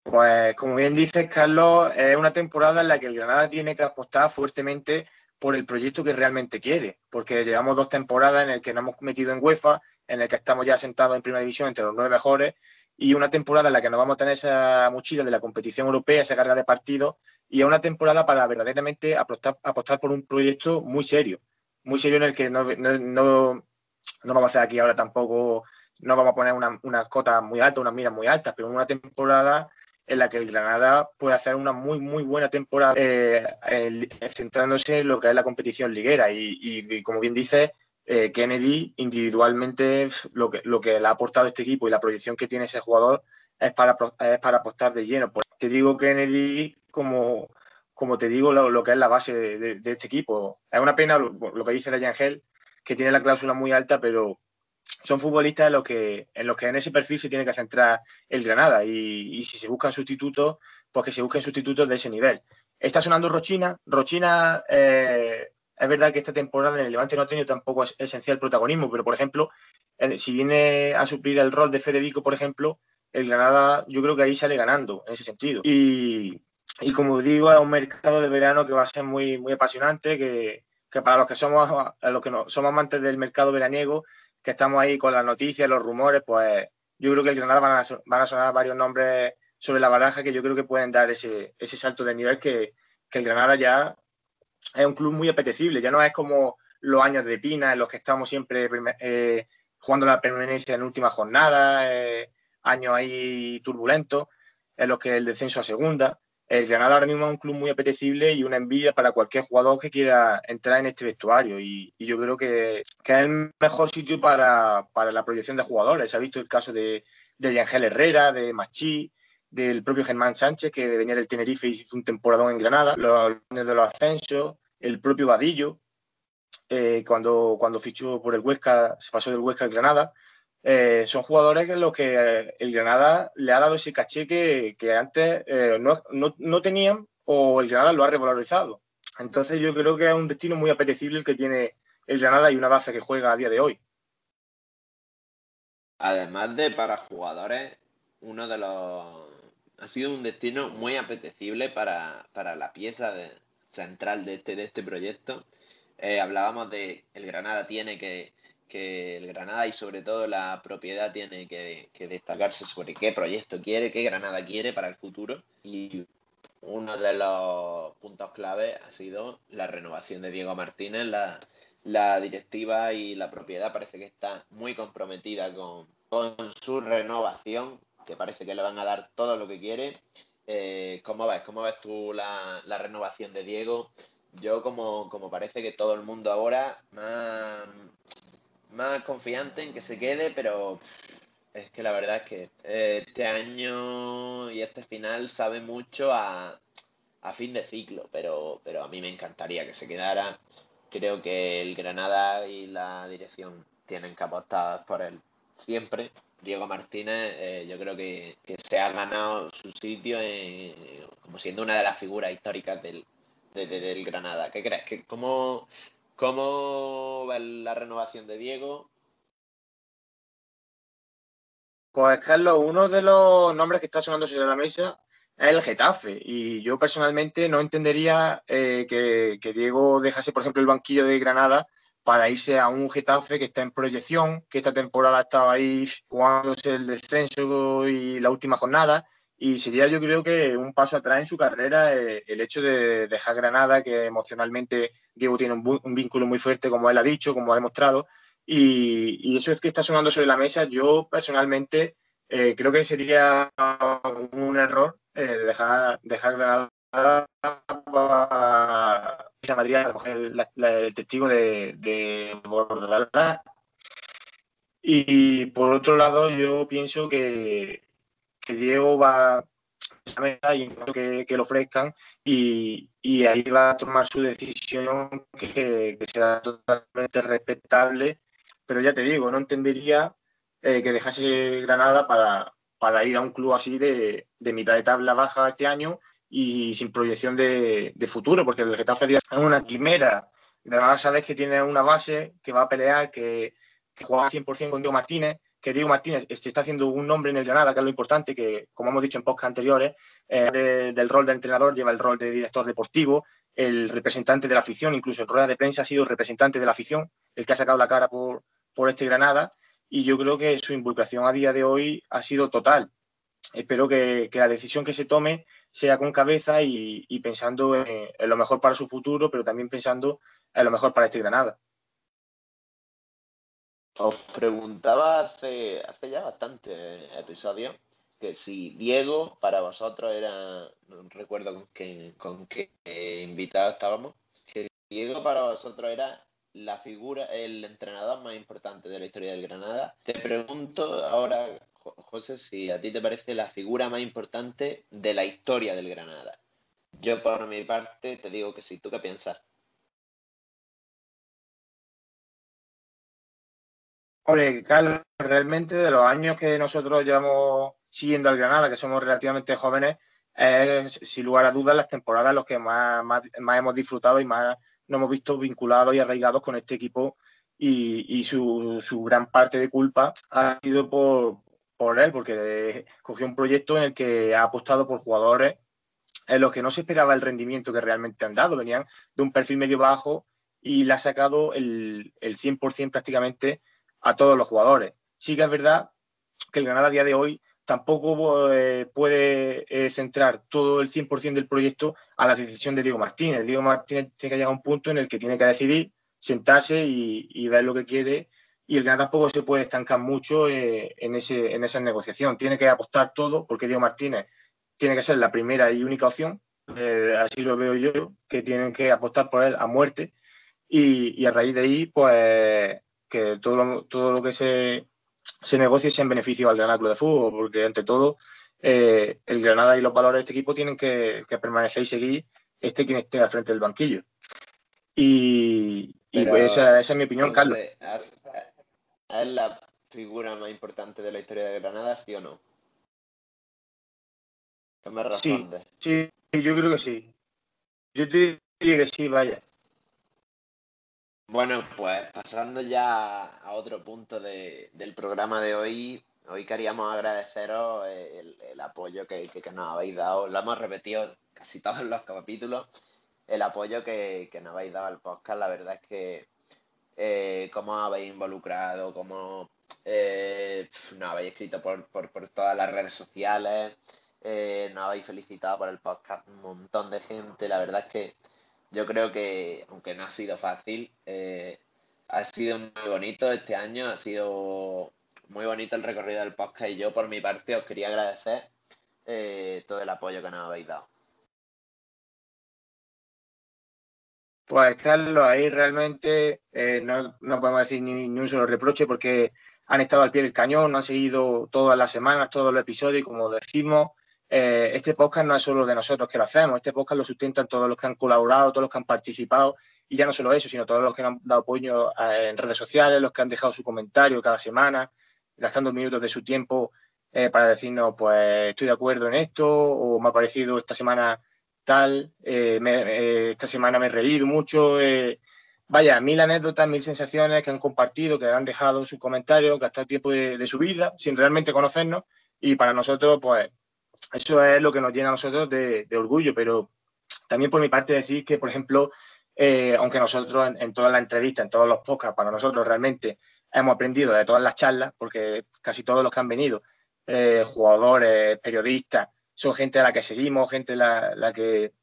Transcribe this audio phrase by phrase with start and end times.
[0.02, 3.84] Pues, como bien dices, Carlos, es una temporada en la que el Granada tiene que
[3.84, 5.08] apostar fuertemente
[5.40, 8.96] por el proyecto que realmente quiere, porque llevamos dos temporadas en el que nos hemos
[9.02, 12.10] metido en UEFA, en el que estamos ya sentados en primera división entre los nueve
[12.10, 12.56] mejores
[12.98, 15.86] y una temporada en la que nos vamos a tener esa mochila de la competición
[15.86, 17.16] europea, esa carga de partidos,
[17.48, 19.60] y es una temporada para verdaderamente apostar,
[20.00, 21.40] por un proyecto muy serio,
[21.84, 23.64] muy serio en el que no, no, no,
[24.24, 25.64] vamos a hacer aquí ahora tampoco
[26.00, 26.54] no vamos a poner
[26.84, 29.70] unas cotas muy altas, unas miras muy altas, pero una temporada
[30.08, 33.46] en la que el Granada puede hacer una muy, muy buena temporada eh,
[34.34, 36.32] centrándose en lo que es la competición liguera.
[36.32, 37.74] Y, como bien dice,
[38.06, 42.38] eh, Kennedy individualmente lo que, lo que le ha aportado este equipo y la proyección
[42.38, 43.22] que tiene ese jugador
[43.60, 45.32] es para, es para apostar de lleno.
[45.32, 47.50] Pues te digo Kennedy como,
[47.94, 50.62] como te digo lo, que es la base de, este equipo.
[50.72, 52.44] Es una pena lo, que dice Ryan Hell,
[52.84, 54.40] que tiene la cláusula muy alta, pero
[55.04, 58.02] son futbolistas en los que en, los que en ese perfil se tiene que centrar
[58.28, 60.58] el Granada y, si se buscan sustitutos,
[60.92, 62.42] pues que se busquen sustitutos de ese nivel.
[62.80, 63.78] Está sonando Rochina.
[63.86, 68.40] Rochina, eh, es verdad que esta temporada en el Levante no ha tenido tampoco esencial
[68.40, 69.50] protagonismo, pero por ejemplo,
[70.18, 72.80] si viene a suplir el rol de Federico, por ejemplo,
[73.14, 75.62] el Granada yo creo que ahí sale ganando en ese sentido.
[75.64, 76.42] Y,
[76.96, 80.64] como digo, es un mercado de verano que va a ser muy, muy apasionante, que,
[81.04, 81.70] para los que somos
[82.02, 84.04] los que no, somos amantes del mercado veraniego,
[84.48, 88.22] que estamos ahí con las noticias, los rumores, pues yo creo que el Granada van
[88.22, 91.76] a, sonar varios nombres sobre la baraja que yo creo que pueden dar ese, ese
[91.76, 92.74] salto de nivel que,
[93.12, 93.98] el Granada ya
[94.74, 97.90] es un club muy apetecible, ya no es como los años de Pina en los
[97.90, 98.70] que estamos siempre
[99.02, 99.50] eh,
[99.80, 104.28] jugando la permanencia en última jornada, eh, años ahí turbulentos
[104.78, 107.70] en los que el descenso a segunda el Granada ahora mismo es un club muy
[107.70, 111.60] apetecible y una envidia para cualquier jugador que quiera entrar en este vestuario.
[111.60, 116.12] Y, yo creo que, es el mejor sitio para, la proyección de jugadores.
[116.12, 117.04] Se ha visto el caso de,
[117.38, 119.12] de Ángel Herrera, de Machi,
[119.50, 123.38] del propio Germán Sánchez, que venía del Tenerife y hizo un temporadón en Granada, los
[123.50, 125.80] de los ascensos, el propio Vadillo,
[126.70, 130.14] eh, cuando, cuando fichó por el Huesca, se pasó del Huesca al Granada.
[130.64, 134.76] Eh, son jugadores en los que eh, el Granada le ha dado ese caché que,
[134.98, 138.82] antes eh, no, tenían o el Granada lo ha revalorizado.
[139.20, 142.56] Entonces yo creo que es un destino muy apetecible el que tiene el Granada y
[142.56, 143.80] una base que juega a día de hoy.
[146.00, 147.76] Además de para jugadores,
[148.22, 149.28] uno de los
[149.80, 153.14] ha sido un destino muy apetecible para, la pieza
[153.72, 155.46] central de este, de este proyecto.
[156.22, 158.34] hablábamos de el Granada tiene que
[158.68, 163.92] que el Granada y sobre todo la propiedad tiene que, destacarse sobre qué proyecto quiere,
[163.92, 165.42] qué Granada quiere para el futuro.
[165.64, 166.06] Y
[166.62, 171.06] uno de los puntos clave ha sido la renovación de Diego Martínez.
[171.84, 175.88] La, directiva y la propiedad parece que está muy comprometida con,
[176.62, 180.02] su renovación, que parece que le van a dar todo lo que quiere.
[180.48, 181.44] Eh, ¿Cómo ves?
[181.44, 183.92] ¿Cómo ves tú la, renovación de Diego?
[184.34, 187.68] Yo como, como parece que todo el mundo ahora más
[189.06, 190.80] confiante en que se quede, pero
[191.54, 196.60] es que la verdad es que eh, este año y este final sabe mucho a,
[197.36, 200.40] fin de ciclo, pero, pero a mí me encantaría que se quedara.
[200.90, 205.20] Creo que el Granada y la dirección tienen que apostar por él
[205.56, 206.12] siempre.
[206.42, 208.38] Diego Martínez, eh, yo creo que,
[208.70, 210.20] se ha ganado su sitio
[211.22, 213.04] como siendo una de las figuras históricas del,
[213.54, 214.50] del Granada.
[214.52, 214.86] ¿Qué crees?
[214.86, 215.68] ¿Que, cómo,
[216.18, 218.90] ¿Cómo va la renovación de Diego?
[221.92, 225.00] Pues Carlos, uno de los nombres que está sonando sobre la mesa
[225.38, 226.20] es el Getafe.
[226.20, 231.68] Y yo personalmente no entendería eh, que, Diego dejase, por ejemplo, el banquillo de Granada
[232.04, 236.74] para irse a un Getafe que está en proyección, que esta temporada estaba ahí jugándose
[236.74, 239.06] el descenso y la última jornada
[239.40, 243.08] y sería yo creo que un paso atrás en su carrera eh, el hecho de
[243.08, 247.54] dejar Granada, que emocionalmente Diego tiene un, vínculo muy fuerte, como él ha dicho, como
[247.54, 248.08] ha demostrado,
[248.46, 250.64] y, eso es que está sonando sobre la mesa.
[250.64, 251.98] Yo personalmente
[252.30, 253.52] eh, creo que sería
[254.32, 257.26] un error eh, dejar, dejar Granada para
[259.56, 260.18] Madrid a coger
[260.56, 262.42] el, testigo de, de
[264.82, 267.87] Y por otro lado, yo pienso que
[268.48, 269.46] que Diego va a
[270.56, 272.90] y que, que lo ofrezcan y,
[273.26, 278.22] ahí va a tomar su decisión que, será totalmente respetable,
[278.66, 280.16] pero ya te digo, no entendería
[280.62, 285.14] eh, que dejase Granada para, para ir a un club así de, mitad de tabla
[285.14, 285.98] baja este año
[286.30, 290.30] y sin proyección de, futuro, porque el Getafe es una quimera.
[290.64, 293.54] Granada sabes que tiene una base, que va a pelear, que,
[293.94, 297.38] que juega 100% con Diego Martínez, que Diego Martínez se está haciendo un nombre en
[297.38, 299.96] el Granada, que es lo importante, que como hemos dicho en podcast anteriores,
[300.28, 304.60] eh, del rol de entrenador lleva el rol de director deportivo, el representante de la
[304.60, 307.56] afición, incluso en rueda de prensa ha sido representante de la afición, el que ha
[307.56, 308.44] sacado la cara por,
[308.74, 309.54] por este Granada,
[309.90, 312.92] y yo creo que su involucración a día de hoy ha sido total.
[313.54, 318.38] Espero que, la decisión que se tome sea con cabeza y, pensando en, en, lo
[318.38, 320.20] mejor para su futuro, pero también pensando
[320.54, 321.58] en lo mejor para este Granada.
[324.00, 327.76] Os preguntaba hace, hace ya bastante episodios
[328.20, 332.72] que si Diego para vosotros era, no recuerdo con qué, con qué
[333.24, 339.06] invitado estábamos, que Diego para vosotros era la figura, el entrenador más importante de la
[339.06, 339.96] historia del Granada.
[340.04, 345.24] Te pregunto ahora, José, si a ti te parece la figura más importante de la
[345.24, 346.40] historia del Granada.
[346.94, 348.80] Yo por mi parte te digo que sí.
[348.80, 349.38] ¿Tú qué piensas?
[354.30, 359.56] Hombre, Carlos, realmente de los años que nosotros llevamos siguiendo al Granada, que somos relativamente
[359.56, 359.96] jóvenes,
[360.36, 363.24] es sin lugar a dudas las temporadas en las que más, más,
[363.58, 367.16] hemos disfrutado y más nos hemos visto vinculados y arraigados con este equipo.
[367.58, 371.38] Y, su, su, gran parte de culpa ha sido por,
[371.78, 375.56] por él, porque cogió un proyecto en el que ha apostado por jugadores
[376.28, 378.84] en los que no se esperaba el rendimiento que realmente han dado, venían
[379.16, 380.28] de un perfil medio bajo
[380.60, 383.62] y le ha sacado el, el 100% prácticamente
[384.08, 384.94] a todos los jugadores.
[385.18, 385.92] Sí que es verdad
[386.52, 391.34] que el Granada a día de hoy tampoco eh, puede eh, centrar todo el 100%
[391.34, 393.46] del proyecto a la decisión de Diego Martínez.
[393.46, 396.86] Diego Martínez tiene que llegar a un punto en el que tiene que decidir, sentarse
[396.86, 398.30] y, ver lo que quiere.
[398.66, 402.38] Y el Granada tampoco se puede estancar mucho eh, en, ese, en esa negociación.
[402.38, 404.28] Tiene que apostar todo, porque Diego Martínez
[404.78, 406.42] tiene que ser la primera y única opción.
[407.20, 410.14] así lo veo yo, que tienen que apostar por él a muerte.
[410.70, 414.88] Y, y a raíz de ahí, pues que todo lo, todo lo que se,
[415.42, 418.18] se negocie sea en beneficio al Granada Club de Fútbol, porque ante todo
[418.62, 422.26] eh, el Granada y los valores de este equipo tienen que, permanecer y seguir
[422.60, 424.02] este quien esté al frente del banquillo.
[424.96, 427.58] Y, pues esa, es mi opinión, Carlos.
[429.10, 432.40] ¿Es la figura más importante de la historia de Granada, sí o no?
[434.84, 435.66] ¿Qué me responde?
[435.78, 437.14] Sí, sí, yo creo que sí.
[437.94, 439.42] Yo te diría que sí, vaya.
[441.30, 448.60] Bueno, pues pasando ya a otro punto del programa de hoy, hoy queríamos agradeceros el,
[448.62, 450.28] apoyo que, nos habéis dado.
[450.28, 452.68] Lo hemos repetido casi todos los capítulos,
[453.28, 455.38] el apoyo que, nos habéis dado al podcast.
[455.38, 456.28] La verdad es que
[456.96, 459.50] eh, cómo habéis involucrado, cómo
[459.84, 461.90] eh, nos habéis escrito por,
[462.34, 463.76] todas las redes sociales,
[464.22, 467.50] eh, nos habéis felicitado por el podcast un montón de gente.
[467.50, 468.16] La verdad es que
[468.72, 471.60] yo creo que, aunque no ha sido fácil, eh,
[472.08, 474.94] ha sido muy bonito este año, ha sido
[475.30, 478.50] muy bonito el recorrido del podcast y yo por mi parte os quería agradecer
[479.06, 480.90] eh, todo el apoyo que nos habéis dado.
[484.46, 489.34] Pues Carlos, ahí realmente eh, no, no, podemos decir ni, un solo reproche porque
[489.66, 493.04] han estado al pie del cañón, no han seguido todas las semanas, todos los episodios
[493.04, 493.90] como decimos,
[494.30, 497.48] eh, este podcast no es solo de nosotros que lo hacemos, este podcast lo sustentan
[497.48, 499.56] todos los que han colaborado, todos los que han participado,
[499.88, 502.58] y ya no solo eso, sino todos los que han dado apoyo eh, en redes
[502.58, 504.92] sociales, los que han dejado su comentario cada semana,
[505.38, 506.72] gastando minutos de su tiempo
[507.14, 511.22] eh, para decirnos, pues estoy de acuerdo en esto, o me ha parecido esta semana
[511.64, 514.78] tal, esta semana me he reído mucho.
[515.68, 520.12] vaya, mil anécdotas, mil sensaciones que han compartido, que han dejado sus comentarios, gastado tiempo
[520.12, 522.04] de, de su vida sin realmente conocernos,
[522.40, 523.50] y para nosotros, pues
[524.14, 526.72] eso es lo que nos llena a nosotros de, orgullo, pero
[527.28, 528.92] también por mi parte decir que, por ejemplo,
[529.36, 533.20] eh, aunque nosotros en, todas las entrevistas, en todos los podcasts, para nosotros realmente
[533.52, 536.64] hemos aprendido de todas las charlas, porque casi todos los que han venido,
[537.06, 541.74] eh, jugadores, periodistas, son gente a la que seguimos, gente a la, que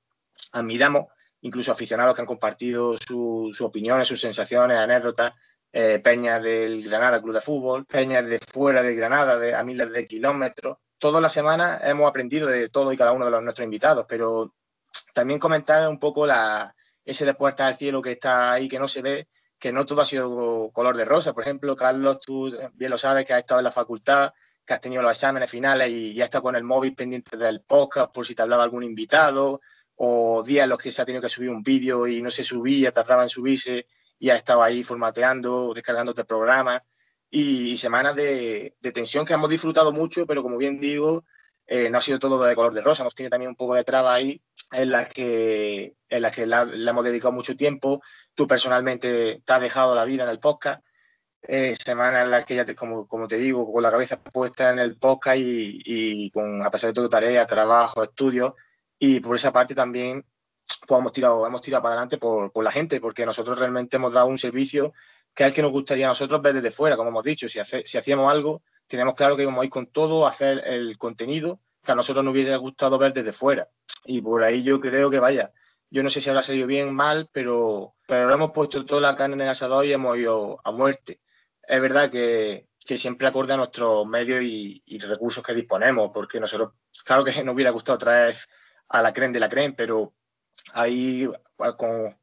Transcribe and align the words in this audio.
admiramos, 0.52 1.06
incluso 1.42 1.72
aficionados 1.72 2.14
que 2.14 2.22
han 2.22 2.26
compartido 2.26 2.96
sus 2.96 3.60
opiniones, 3.60 4.08
sus 4.08 4.20
sensaciones, 4.20 4.78
anécdotas, 4.78 5.32
eh, 5.72 6.00
peñas 6.02 6.42
del 6.42 6.82
Granada 6.88 7.20
Club 7.20 7.34
de 7.34 7.40
Fútbol, 7.40 7.84
peñas 7.84 8.26
de 8.26 8.38
fuera 8.38 8.82
de 8.82 8.94
Granada, 8.94 9.38
de, 9.38 9.54
a 9.54 9.62
miles 9.62 9.90
de 9.92 10.06
kilómetros, 10.06 10.78
toda 11.04 11.20
la 11.20 11.28
semana 11.28 11.78
hemos 11.84 12.08
aprendido 12.08 12.48
de 12.48 12.70
todo 12.70 12.90
y 12.90 12.96
cada 12.96 13.12
uno 13.12 13.26
de 13.26 13.30
los, 13.30 13.42
nuestros 13.42 13.66
invitados, 13.66 14.06
pero 14.08 14.54
también 15.12 15.38
comentar 15.38 15.86
un 15.86 15.98
poco 15.98 16.26
la, 16.26 16.74
ese 17.04 17.26
de 17.26 17.34
puertas 17.34 17.66
al 17.66 17.76
cielo 17.76 18.00
que 18.00 18.12
está 18.12 18.52
ahí, 18.52 18.70
que 18.70 18.78
no 18.78 18.88
se 18.88 19.02
ve, 19.02 19.28
que 19.58 19.70
no 19.70 19.84
todo 19.84 20.00
ha 20.00 20.06
sido 20.06 20.70
color 20.72 20.96
de 20.96 21.04
rosa. 21.04 21.34
Por 21.34 21.42
ejemplo, 21.42 21.76
Carlos, 21.76 22.20
tú 22.20 22.50
bien 22.72 22.90
lo 22.90 22.96
sabes, 22.96 23.26
que 23.26 23.34
has 23.34 23.40
estado 23.40 23.60
en 23.60 23.64
la 23.64 23.70
facultad, 23.70 24.32
que 24.64 24.72
has 24.72 24.80
tenido 24.80 25.02
los 25.02 25.10
exámenes 25.10 25.50
finales 25.50 25.90
y 25.90 26.14
ya 26.14 26.24
está 26.24 26.40
con 26.40 26.56
el 26.56 26.64
móvil 26.64 26.94
pendiente 26.94 27.36
del 27.36 27.60
podcast 27.60 28.10
por 28.10 28.24
si 28.26 28.34
te 28.34 28.40
hablaba 28.40 28.62
algún 28.62 28.82
invitado, 28.82 29.60
o 29.96 30.42
días 30.42 30.64
en 30.64 30.70
los 30.70 30.78
que 30.78 30.90
se 30.90 31.02
ha 31.02 31.04
tenido 31.04 31.20
que 31.20 31.28
subir 31.28 31.50
un 31.50 31.62
vídeo 31.62 32.06
y 32.06 32.22
no 32.22 32.30
se 32.30 32.44
subía, 32.44 32.92
tardaba 32.92 33.24
en 33.24 33.28
subirse 33.28 33.88
y 34.18 34.30
ha 34.30 34.36
estado 34.36 34.62
ahí 34.62 34.82
formateando, 34.82 35.74
descargándote 35.74 36.22
el 36.22 36.26
programa 37.34 37.70
y, 37.70 37.76
semanas 37.76 38.14
de, 38.16 38.74
tensión 38.94 39.26
que 39.26 39.34
hemos 39.34 39.50
disfrutado 39.50 39.92
mucho, 39.92 40.26
pero 40.26 40.42
como 40.42 40.56
bien 40.56 40.78
digo, 40.78 41.24
eh, 41.66 41.90
no 41.90 41.98
ha 41.98 42.00
sido 42.00 42.18
todo 42.18 42.42
de 42.44 42.54
color 42.54 42.72
de 42.72 42.82
rosa, 42.82 43.02
hemos 43.02 43.14
tenido 43.14 43.30
también 43.30 43.50
un 43.50 43.56
poco 43.56 43.74
de 43.74 43.84
traba 43.84 44.14
ahí 44.14 44.40
en 44.72 44.90
las 44.90 45.08
que, 45.08 45.96
en 46.08 46.22
las 46.22 46.32
que 46.32 46.46
le 46.46 46.90
hemos 46.90 47.04
dedicado 47.04 47.32
mucho 47.32 47.56
tiempo. 47.56 48.00
Tú 48.34 48.46
personalmente 48.46 49.42
te 49.44 49.52
has 49.52 49.60
dejado 49.60 49.94
la 49.94 50.04
vida 50.04 50.24
en 50.24 50.30
el 50.30 50.40
podcast. 50.40 50.82
Eh, 51.46 51.76
semanas 51.76 52.24
en 52.24 52.30
las 52.30 52.44
que 52.46 52.54
ya, 52.54 52.64
te, 52.64 52.74
como, 52.74 53.06
como, 53.06 53.28
te 53.28 53.36
digo, 53.36 53.70
con 53.70 53.82
la 53.82 53.90
cabeza 53.90 54.22
puesta 54.22 54.70
en 54.70 54.78
el 54.78 54.96
podcast 54.96 55.38
y, 55.38 55.82
y 55.84 56.30
con, 56.30 56.62
a 56.64 56.70
pesar 56.70 56.90
de 56.90 56.94
todo, 56.94 57.08
tarea, 57.08 57.46
trabajo, 57.46 58.02
estudios. 58.02 58.54
Y 58.98 59.20
por 59.20 59.36
esa 59.36 59.52
parte 59.52 59.74
también 59.74 60.24
pues 60.86 60.98
hemos 60.98 61.12
tirado, 61.12 61.46
hemos 61.46 61.60
tirado 61.60 61.82
para 61.82 61.94
adelante 61.94 62.18
por, 62.18 62.50
por, 62.52 62.64
la 62.64 62.70
gente, 62.72 63.00
porque 63.00 63.26
nosotros 63.26 63.58
realmente 63.58 63.96
hemos 63.96 64.12
dado 64.12 64.26
un 64.26 64.38
servicio 64.38 64.92
que 65.34 65.42
es 65.42 65.48
el 65.48 65.54
que 65.54 65.62
nos 65.62 65.72
gustaría 65.72 66.06
a 66.06 66.10
nosotros 66.10 66.40
ver 66.40 66.54
desde 66.54 66.70
fuera, 66.70 66.96
como 66.96 67.10
hemos 67.10 67.24
dicho. 67.24 67.48
Si, 67.48 67.58
si 67.84 67.98
hacíamos 67.98 68.30
algo, 68.30 68.62
teníamos 68.86 69.14
claro 69.14 69.36
que 69.36 69.42
íbamos 69.42 69.62
a 69.62 69.64
ir 69.64 69.70
con 69.70 69.86
todo, 69.86 70.26
a 70.26 70.30
hacer 70.30 70.62
el 70.66 70.96
contenido 70.98 71.60
que 71.82 71.92
a 71.92 71.94
nosotros 71.94 72.24
nos 72.24 72.32
hubiera 72.32 72.56
gustado 72.56 72.98
ver 72.98 73.12
desde 73.12 73.32
fuera. 73.32 73.68
Y 74.04 74.22
por 74.22 74.42
ahí 74.42 74.62
yo 74.62 74.80
creo 74.80 75.10
que, 75.10 75.18
vaya, 75.18 75.52
yo 75.90 76.02
no 76.02 76.08
sé 76.08 76.20
si 76.20 76.30
habrá 76.30 76.42
salido 76.42 76.66
bien, 76.66 76.92
mal, 76.94 77.28
pero, 77.32 77.94
pero 78.06 78.32
hemos 78.32 78.50
puesto 78.52 78.84
toda 78.84 79.00
la 79.00 79.14
carne 79.14 79.34
en 79.34 79.42
el 79.42 79.48
asador 79.48 79.84
y 79.84 79.92
hemos 79.92 80.16
ido 80.18 80.60
a 80.64 80.72
muerte. 80.72 81.20
es 81.62 81.80
verdad 81.80 82.10
que, 82.10 82.68
siempre 82.78 83.26
acorde 83.26 83.54
a 83.54 83.56
nuestros 83.56 84.06
medios 84.06 84.42
y, 84.42 84.82
recursos 84.98 85.42
que 85.42 85.54
disponemos, 85.54 86.10
porque 86.12 86.40
nosotros, 86.40 86.72
claro 87.04 87.24
que 87.24 87.30
nos 87.44 87.54
hubiera 87.54 87.70
gustado 87.70 87.98
traer 87.98 88.34
a 88.88 89.02
la 89.02 89.12
CREN 89.12 89.32
de 89.32 89.40
la 89.40 89.48
CREN, 89.48 89.74
pero 89.74 90.14
ahí 90.74 91.28
con, 91.76 92.16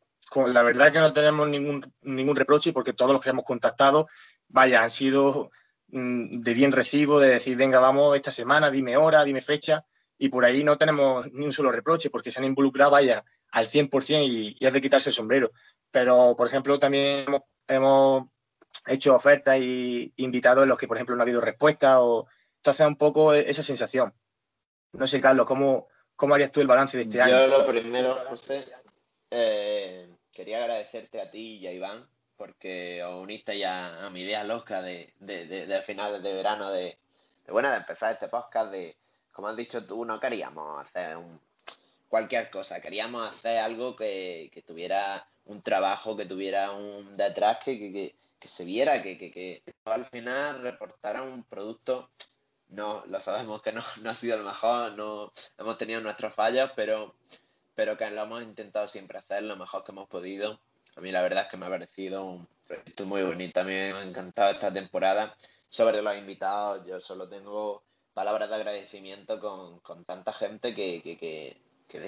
la 0.47 0.63
verdad 0.63 0.91
que 0.91 0.99
no 0.99 1.13
tenemos 1.13 1.47
ningún, 1.49 1.81
ningún 2.01 2.35
reproche 2.35 2.73
porque 2.73 2.93
todos 2.93 3.11
los 3.11 3.21
que 3.21 3.29
hemos 3.29 3.45
contactado, 3.45 4.07
vaya, 4.47 4.83
han 4.83 4.89
sido 4.89 5.49
mm, 5.87 6.37
de 6.37 6.53
bien 6.53 6.71
recibo, 6.71 7.19
de 7.19 7.29
decir, 7.29 7.57
venga, 7.57 7.79
vamos 7.79 8.15
esta 8.15 8.31
semana, 8.31 8.71
dime 8.71 8.97
hora, 8.97 9.23
dime 9.23 9.41
fecha, 9.41 9.85
y 10.17 10.29
por 10.29 10.45
ahí 10.45 10.63
no 10.63 10.77
tenemos 10.77 11.31
ni 11.31 11.45
un 11.45 11.53
solo 11.53 11.71
reproche 11.71 12.09
porque 12.09 12.31
se 12.31 12.39
han 12.39 12.45
involucrado, 12.45 12.91
vaya, 12.91 13.23
al 13.51 13.67
100% 13.67 14.27
y, 14.27 14.55
y 14.59 14.65
es 14.65 14.73
de 14.73 14.81
quitarse 14.81 15.09
el 15.09 15.15
sombrero. 15.15 15.51
Pero, 15.89 16.35
por 16.37 16.47
ejemplo, 16.47 16.79
también 16.79 17.25
hemos, 17.67 18.23
hecho 18.87 19.15
ofertas 19.15 19.57
y 19.59 20.13
invitados 20.17 20.63
en 20.63 20.69
los 20.69 20.77
que, 20.77 20.87
por 20.87 20.97
ejemplo, 20.97 21.15
no 21.15 21.21
ha 21.21 21.25
habido 21.25 21.41
respuesta 21.41 22.01
o 22.01 22.27
entonces 22.57 22.87
un 22.87 22.95
poco 22.95 23.33
esa 23.33 23.63
sensación. 23.63 24.13
No 24.93 25.07
sé, 25.07 25.21
Carlos, 25.21 25.45
¿cómo, 25.45 25.87
cómo 26.15 26.35
harías 26.35 26.51
tú 26.51 26.61
el 26.61 26.67
balance 26.67 26.97
de 26.97 27.03
este 27.03 27.21
año? 27.21 27.39
Yo 27.39 27.47
lo 27.47 27.67
primero, 27.67 28.17
José, 28.29 28.65
eh, 29.29 30.10
quería 30.33 30.59
agradecerte 30.59 31.21
a 31.21 31.29
ti 31.29 31.57
y 31.57 31.67
a 31.67 31.71
Iván 31.71 32.07
porque 32.37 33.03
os 33.03 33.21
uniste 33.21 33.57
ya 33.57 34.05
a 34.05 34.09
mi 34.09 34.21
idea 34.21 34.43
loca 34.43 34.81
de, 34.81 35.13
de, 35.19 35.45
de, 35.45 35.81
finales 35.83 36.23
de 36.23 36.33
verano 36.33 36.71
de, 36.71 36.97
bueno, 37.47 37.69
de 37.69 37.77
empezar 37.77 38.13
este 38.13 38.27
podcast 38.27 38.71
de 38.71 38.95
como 39.31 39.47
has 39.47 39.55
dicho 39.55 39.83
tú, 39.85 40.05
no 40.05 40.19
queríamos 40.19 40.85
hacer 40.85 41.17
cualquier 42.09 42.49
cosa, 42.49 42.81
queríamos 42.81 43.27
hacer 43.27 43.57
algo 43.57 43.95
que, 43.95 44.51
tuviera 44.67 45.25
un 45.45 45.61
trabajo, 45.61 46.15
que 46.15 46.25
tuviera 46.25 46.71
un 46.71 47.15
detrás, 47.15 47.63
que, 47.63 48.13
se 48.39 48.63
viera, 48.65 49.01
que, 49.01 49.63
al 49.85 50.05
final 50.05 50.61
reportara 50.61 51.21
un 51.21 51.43
producto. 51.43 52.09
No, 52.69 53.03
lo 53.05 53.19
sabemos 53.19 53.61
que 53.61 53.71
no, 53.71 53.81
ha 54.05 54.13
sido 54.13 54.37
el 54.37 54.43
mejor, 54.43 54.93
no 54.93 55.31
hemos 55.57 55.77
tenido 55.77 56.01
nuestros 56.01 56.33
fallos, 56.33 56.71
pero, 56.75 57.15
pero 57.75 57.97
que 57.97 58.09
lo 58.09 58.23
hemos 58.23 58.43
intentado 58.43 58.87
siempre 58.87 59.19
hacer 59.19 59.43
lo 59.43 59.55
mejor 59.55 59.83
que 59.83 59.91
hemos 59.91 60.09
podido. 60.09 60.59
A 60.95 61.01
mí 61.01 61.11
la 61.11 61.21
verdad 61.21 61.45
es 61.45 61.51
que 61.51 61.57
me 61.57 61.65
ha 61.65 61.69
parecido 61.69 62.25
un 62.25 62.47
proyecto 62.67 63.05
muy 63.05 63.23
bonito, 63.23 63.61
a 63.61 63.63
mí 63.63 63.71
me 63.71 63.93
ha 63.93 64.03
encantado 64.03 64.51
esta 64.51 64.71
temporada. 64.71 65.35
Sobre 65.67 66.01
los 66.01 66.17
invitados, 66.17 66.85
yo 66.85 66.99
solo 66.99 67.27
tengo 67.27 67.83
palabras 68.13 68.49
de 68.49 68.55
agradecimiento 68.55 69.39
con, 69.39 69.79
con 69.79 70.03
tanta 70.03 70.33
gente 70.33 70.75
que, 70.75 71.01
que, 71.01 71.17
que, 71.87 71.99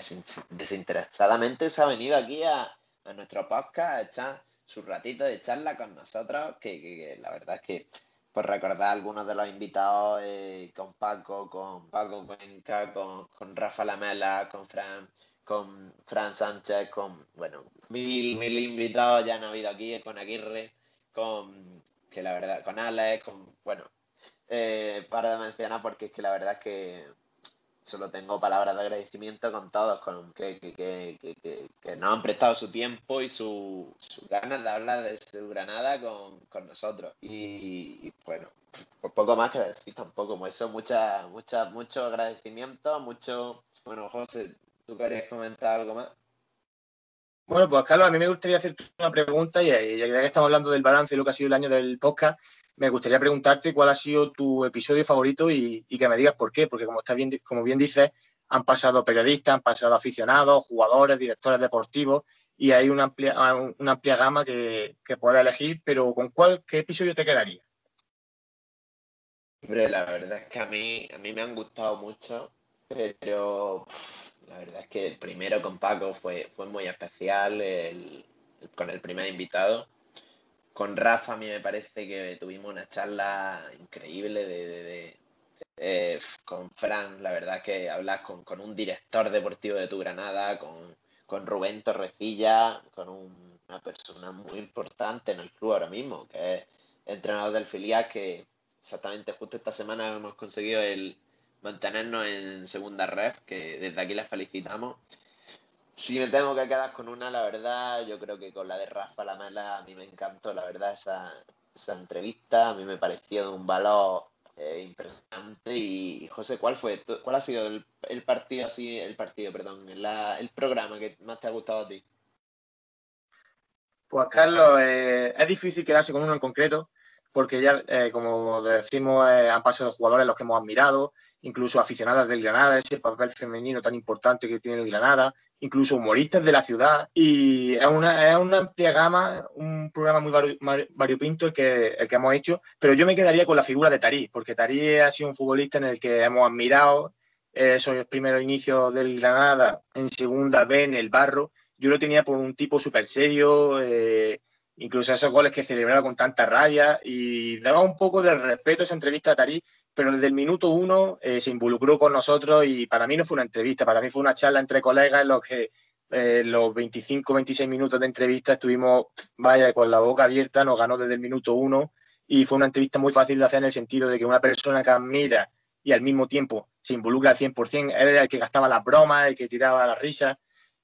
desinteresadamente 0.50 1.70
se 1.70 1.82
ha 1.82 1.86
venido 1.86 2.18
aquí 2.18 2.44
a, 2.44 2.76
a 3.06 3.14
nuestro 3.14 3.48
podcast 3.48 3.80
a 3.80 4.02
echar 4.02 4.44
su 4.66 4.82
ratito 4.82 5.24
de 5.24 5.40
charla 5.40 5.76
con 5.76 5.94
nosotros, 5.96 6.56
que, 6.60 7.18
la 7.22 7.32
verdad 7.32 7.56
es 7.56 7.62
que 7.62 7.88
por 8.32 8.48
recordar 8.48 8.92
algunos 8.92 9.28
de 9.28 9.36
los 9.36 9.48
invitados 9.48 10.22
eh, 10.24 10.72
con 10.76 10.94
Paco, 10.94 11.50
con 11.50 11.90
Paco 11.90 12.26
Cuenca, 12.26 12.92
con, 12.92 13.28
con 13.28 13.56
Rafa 13.56 13.86
Lamela, 13.86 14.50
con 14.52 14.68
Fran, 14.68 15.08
con 15.44 15.94
Fran 16.06 16.32
Sánchez, 16.34 16.90
con 16.90 17.18
bueno, 17.36 17.64
mil, 17.90 18.38
mil 18.38 18.60
invitados 18.60 19.26
ya 19.26 19.36
han 19.36 19.44
habido 19.44 19.70
aquí, 19.70 20.00
con 20.02 20.18
Aguirre, 20.18 20.74
con 21.14 21.84
que 22.10 22.22
la 22.22 22.34
verdad, 22.34 22.64
con 22.64 22.80
Alex, 22.80 23.24
con 23.26 23.56
bueno, 23.64 23.84
eh, 24.48 25.06
para 25.10 25.38
mencionar 25.38 25.82
porque 25.82 26.06
es 26.06 26.12
que 26.12 26.22
la 26.22 26.32
verdad 26.32 26.54
es 26.54 26.60
que 26.60 27.06
solo 27.84 28.10
tengo 28.10 28.40
palabras 28.40 28.76
de 28.76 28.82
agradecimiento 28.82 29.52
con 29.52 29.70
todos, 29.70 30.00
con 30.02 30.34
que, 30.34 30.60
que, 30.60 31.96
nos 31.98 32.14
han 32.14 32.22
prestado 32.22 32.54
su 32.54 32.72
tiempo 32.72 33.22
y 33.22 33.28
sus 33.28 33.88
su 33.98 34.26
ganas 34.30 34.64
de 34.64 34.70
hablar 34.70 35.04
de 35.04 35.18
su 35.18 35.50
Granada 35.50 36.00
con, 36.00 36.68
nosotros. 36.68 37.14
Y, 37.22 38.12
bueno, 38.26 38.50
pues 39.02 39.14
poco 39.14 39.36
más 39.36 39.52
que 39.52 39.60
decir 39.60 39.94
tampoco, 39.94 40.38
pues 40.40 40.56
eso, 40.56 40.70
mucha, 40.70 41.28
mucha, 41.28 41.66
mucho 41.66 42.06
agradecimiento, 42.06 43.00
mucho... 43.00 43.64
Bueno, 43.86 44.10
José, 44.10 44.56
¿tú 44.86 44.98
querías 44.98 45.28
comentar 45.30 45.80
algo 45.80 45.96
más? 45.96 46.10
Bueno, 47.46 47.70
pues 47.70 47.84
Carlos, 47.84 48.08
a 48.08 48.12
mí 48.12 48.18
me 48.18 48.28
gustaría 48.28 48.58
hacerte 48.58 48.86
una 49.00 49.12
pregunta, 49.12 49.62
y 49.62 49.68
ya 49.68 50.08
que 50.08 50.26
estamos 50.26 50.48
hablando 50.48 50.72
del 50.72 50.82
balance 50.82 51.14
y 51.14 51.18
lo 51.18 51.24
que 51.24 51.32
ha 51.32 51.34
sido 51.34 51.48
el 51.48 51.54
año 51.54 51.70
del 51.70 52.00
podcast, 52.00 52.40
me 52.78 52.90
gustaría 52.90 53.20
preguntarte 53.20 53.74
cuál 53.74 53.90
ha 53.90 53.96
sido 53.96 54.32
tu 54.32 54.66
episodio 54.66 55.04
favorito 55.04 55.52
y, 55.52 55.84
que 55.84 56.08
me 56.08 56.18
digas 56.18 56.36
por 56.36 56.52
qué, 56.52 56.68
porque 56.68 56.86
como, 56.86 57.00
está 57.00 57.14
bien, 57.14 57.38
como 57.44 57.64
bien 57.64 57.78
dices, 57.78 58.12
han 58.48 58.64
pasado 58.64 59.04
periodistas, 59.04 59.56
han 59.56 59.62
pasado 59.62 59.94
aficionados, 59.94 60.66
jugadores, 60.66 61.20
directores 61.20 61.60
deportivos 61.60 62.24
y 62.58 62.72
hay 62.72 62.90
una 62.90 63.04
amplia, 63.04 63.36
una 63.78 63.92
amplia 63.92 64.16
gama 64.16 64.46
que, 64.46 64.98
que 65.04 65.18
puedes 65.18 65.42
elegir, 65.42 65.82
pero 65.84 66.14
¿con 66.14 66.30
cuál, 66.30 66.64
qué 66.66 66.80
episodio 66.80 67.14
te 67.14 67.26
quedaría? 67.26 67.62
Hombre, 69.62 69.90
la 69.90 70.06
verdad 70.06 70.40
es 70.40 70.48
que 70.52 70.60
a 70.60 70.66
mí, 70.66 71.08
a 71.14 71.18
mí 71.18 71.34
me 71.34 71.42
han 71.42 71.56
gustado 71.56 71.96
mucho, 71.98 72.52
pero 72.88 73.86
la 74.48 74.58
verdad 74.60 74.82
es 74.82 74.88
que 74.90 75.08
el 75.08 75.18
primero 75.18 75.62
con 75.62 75.78
Paco 75.78 76.14
fue, 76.14 76.50
fue 76.56 76.66
muy 76.66 76.86
especial, 76.86 77.62
con 78.76 78.90
el 78.90 79.00
primer 79.02 79.28
invitado. 79.28 79.88
Con 80.74 80.96
Rafa 80.96 81.34
a 81.34 81.38
mí 81.38 81.46
me 81.48 81.60
parece 81.60 82.08
que 82.08 82.38
tuvimos 82.40 82.72
una 82.72 82.88
charla 82.88 83.70
increíble 83.80 84.46
de, 84.46 85.18
eh, 85.78 86.20
con 86.46 86.72
Fran, 86.72 87.22
la 87.22 87.32
verdad 87.32 87.62
que 87.62 87.90
hablas 87.90 88.22
con, 88.22 88.60
un 88.60 88.76
director 88.76 89.30
deportivo 89.30 89.78
de 89.78 89.88
tu 89.88 90.00
Granada, 90.00 90.58
con, 90.58 90.96
con 91.26 91.46
Rubén 91.46 91.84
Torrecilla, 91.84 92.82
con 92.96 93.10
una 93.10 93.80
persona 93.82 94.32
muy 94.32 94.60
importante 94.60 95.32
en 95.32 95.42
el 95.42 95.52
club 95.52 95.74
ahora 95.74 95.90
mismo, 95.90 96.28
que 96.28 96.56
es 96.56 96.66
entrenador 97.06 97.54
del 97.54 97.66
filial, 97.66 98.08
que 98.08 98.46
exactamente 98.80 99.32
justo 99.34 99.58
esta 99.58 99.72
semana 99.72 100.16
hemos 100.16 100.36
conseguido 100.36 100.82
el 100.82 101.16
mantenernos 101.64 102.26
en 102.26 102.66
segunda 102.66 103.06
red, 103.06 103.34
que 103.46 103.80
desde 103.80 104.02
aquí 104.02 104.14
les 104.14 104.28
felicitamos. 104.28 104.98
Si 105.94 106.20
me 106.20 106.28
tengo 106.28 106.56
que 106.56 106.68
quedar 106.68 106.92
con 106.94 107.08
una, 107.08 107.30
la 107.32 107.44
verdad, 107.44 108.06
yo 108.06 108.20
creo 108.20 108.38
que 108.38 108.52
con 108.52 108.68
la 108.68 108.78
de 108.78 108.88
Rafa 108.88 109.24
Lamela 109.24 109.78
a 109.78 109.84
mí 109.84 109.96
me 109.96 110.04
encantó, 110.04 110.54
la 110.54 110.66
verdad, 110.66 110.92
esa, 110.92 111.34
esa 111.74 111.94
entrevista, 111.94 112.70
a 112.70 112.74
mí 112.74 112.84
me 112.84 112.98
pareció 112.98 113.44
de 113.44 113.56
un 113.56 113.66
valor 113.66 114.26
eh, 114.58 114.84
impresionante. 114.88 115.76
Y, 115.76 116.28
José, 116.28 116.58
¿cuál 116.58 116.76
fue? 116.76 117.04
¿Cuál 117.24 117.36
ha 117.36 117.40
sido 117.40 117.68
el, 117.68 118.24
partido 118.24 118.66
así, 118.66 119.00
el 119.00 119.16
partido, 119.16 119.52
perdón, 119.52 119.88
el 119.90 120.50
programa 120.50 121.00
que 121.00 121.18
más 121.22 121.40
te 121.40 121.48
ha 121.48 121.52
gustado 121.52 121.80
a 121.80 121.88
ti? 121.88 122.04
Pues 124.08 124.28
Carlos, 124.30 124.80
eh, 124.80 125.34
es 125.36 125.48
difícil 125.48 125.84
quedarse 125.84 126.12
con 126.12 126.24
uno 126.24 126.34
en 126.34 126.40
concreto, 126.40 126.90
porque 127.34 127.62
ya, 127.62 127.84
eh, 127.88 128.12
como 128.14 128.62
decimos, 128.62 129.28
han 129.28 129.64
pasado 129.64 129.92
jugadores 129.92 130.26
los 130.26 130.36
que 130.36 130.44
hemos 130.44 130.58
admirado, 130.58 131.14
incluso 131.42 131.80
aficionadas 131.80 132.28
del 132.28 132.42
Granada, 132.42 132.78
ese 132.78 133.00
papel 133.00 133.32
femenino 133.32 133.82
tan 133.82 133.96
importante 133.96 134.48
que 134.48 134.60
tiene 134.60 134.84
el 134.84 134.90
Granada, 134.90 135.34
incluso 135.60 135.98
humoristas 135.98 136.44
de 136.46 136.52
la 136.52 136.62
ciudad. 136.62 137.10
Y 137.14 137.74
es 137.74 137.86
una, 137.86 138.32
es 138.32 138.38
una 138.38 138.60
amplia 138.60 138.92
gama, 138.94 139.46
un 139.56 139.92
programa 139.92 140.20
muy 140.22 140.32
variopinto 140.92 141.48
el 141.48 141.54
que, 141.54 141.88
el 141.88 142.08
que 142.08 142.16
hemos 142.16 142.34
hecho, 142.36 142.62
pero 142.80 142.94
yo 142.94 143.06
me 143.06 143.16
quedaría 143.16 143.46
con 143.46 143.58
la 143.58 143.64
figura 143.64 143.90
de 143.90 144.00
Tarí, 144.00 144.30
porque 144.30 144.56
Tarí 144.56 145.00
ha 145.00 145.12
sido 145.12 145.30
un 145.30 145.36
futbolista 145.36 145.80
en 145.80 145.86
el 145.86 146.00
que 146.00 146.24
hemos 146.24 146.48
admirado 146.48 147.14
esos 147.52 148.06
primeros 148.06 148.42
inicios 148.42 148.94
del 148.94 149.20
Granada 149.20 149.82
en 149.94 150.10
segunda 150.10 150.66
B, 150.66 150.84
en 150.84 150.94
el 150.94 151.10
barro. 151.10 151.52
Yo 151.78 151.90
lo 151.90 152.00
tenía 152.00 152.24
por 152.24 152.38
un 152.38 152.56
tipo 152.56 152.80
súper 152.80 153.06
serio, 153.06 153.82
eh, 153.82 154.42
incluso 154.78 155.14
esos 155.14 155.32
goles 155.32 155.52
que 155.52 155.64
celebraba 155.64 156.02
con 156.02 156.16
tanta 156.16 156.46
rabia 156.46 157.00
y 157.04 157.60
daba 157.60 157.82
un 157.82 157.96
poco 157.96 158.22
de 158.22 158.36
respeto 158.36 158.84
esa 158.84 158.94
entrevista 158.94 159.32
a 159.32 159.36
Tarí, 159.36 159.62
pero 159.94 160.12
desde 160.12 160.28
el 160.28 160.34
minuto 160.34 160.70
uno 160.70 161.20
eh, 161.22 161.40
se 161.40 161.52
involucró 161.52 162.00
con 162.00 162.14
nosotros 162.14 162.66
y 162.66 162.88
para 162.88 163.08
mí 163.08 163.18
no 163.18 163.26
fue 163.26 163.36
una 163.36 163.44
entrevista, 163.44 163.86
para 163.86 164.02
mí 164.02 164.10
fue 164.10 164.22
una 164.22 164.34
charla 164.34 164.60
entre 164.60 164.82
colegas 164.82 165.22
en 165.22 165.28
los 165.28 165.42
que 165.42 165.70
eh, 166.10 166.44
los 166.46 166.74
25, 166.74 167.34
26 167.34 167.70
minutos 167.70 168.00
de 168.00 168.06
entrevista 168.06 168.54
estuvimos, 168.54 169.06
vaya, 169.38 169.74
con 169.74 169.90
la 169.90 170.00
boca 170.00 170.24
abierta, 170.24 170.64
nos 170.64 170.78
ganó 170.78 170.98
desde 170.98 171.16
el 171.16 171.20
minuto 171.20 171.54
uno 171.54 171.94
y 172.28 172.46
fue 172.46 172.56
una 172.56 172.66
entrevista 172.66 173.00
muy 173.00 173.14
fácil 173.14 173.40
de 173.40 173.46
hacer 173.46 173.60
en 173.60 173.66
el 173.66 173.72
sentido 173.72 174.10
de 174.10 174.18
que 174.18 174.26
una 174.26 174.40
persona 174.40 174.84
que 174.84 174.90
admira 174.90 175.50
y 175.84 175.92
al 175.92 176.02
mismo 176.02 176.28
tiempo 176.28 176.70
se 176.82 176.94
involucra 176.94 177.32
al 177.32 177.38
100%, 177.38 177.94
era 177.96 178.22
el 178.22 178.28
que 178.28 178.38
gastaba 178.38 178.70
las 178.70 178.84
bromas, 178.84 179.28
el 179.28 179.36
que 179.36 179.48
tiraba 179.48 179.86
las 179.86 180.00
risas 180.00 180.38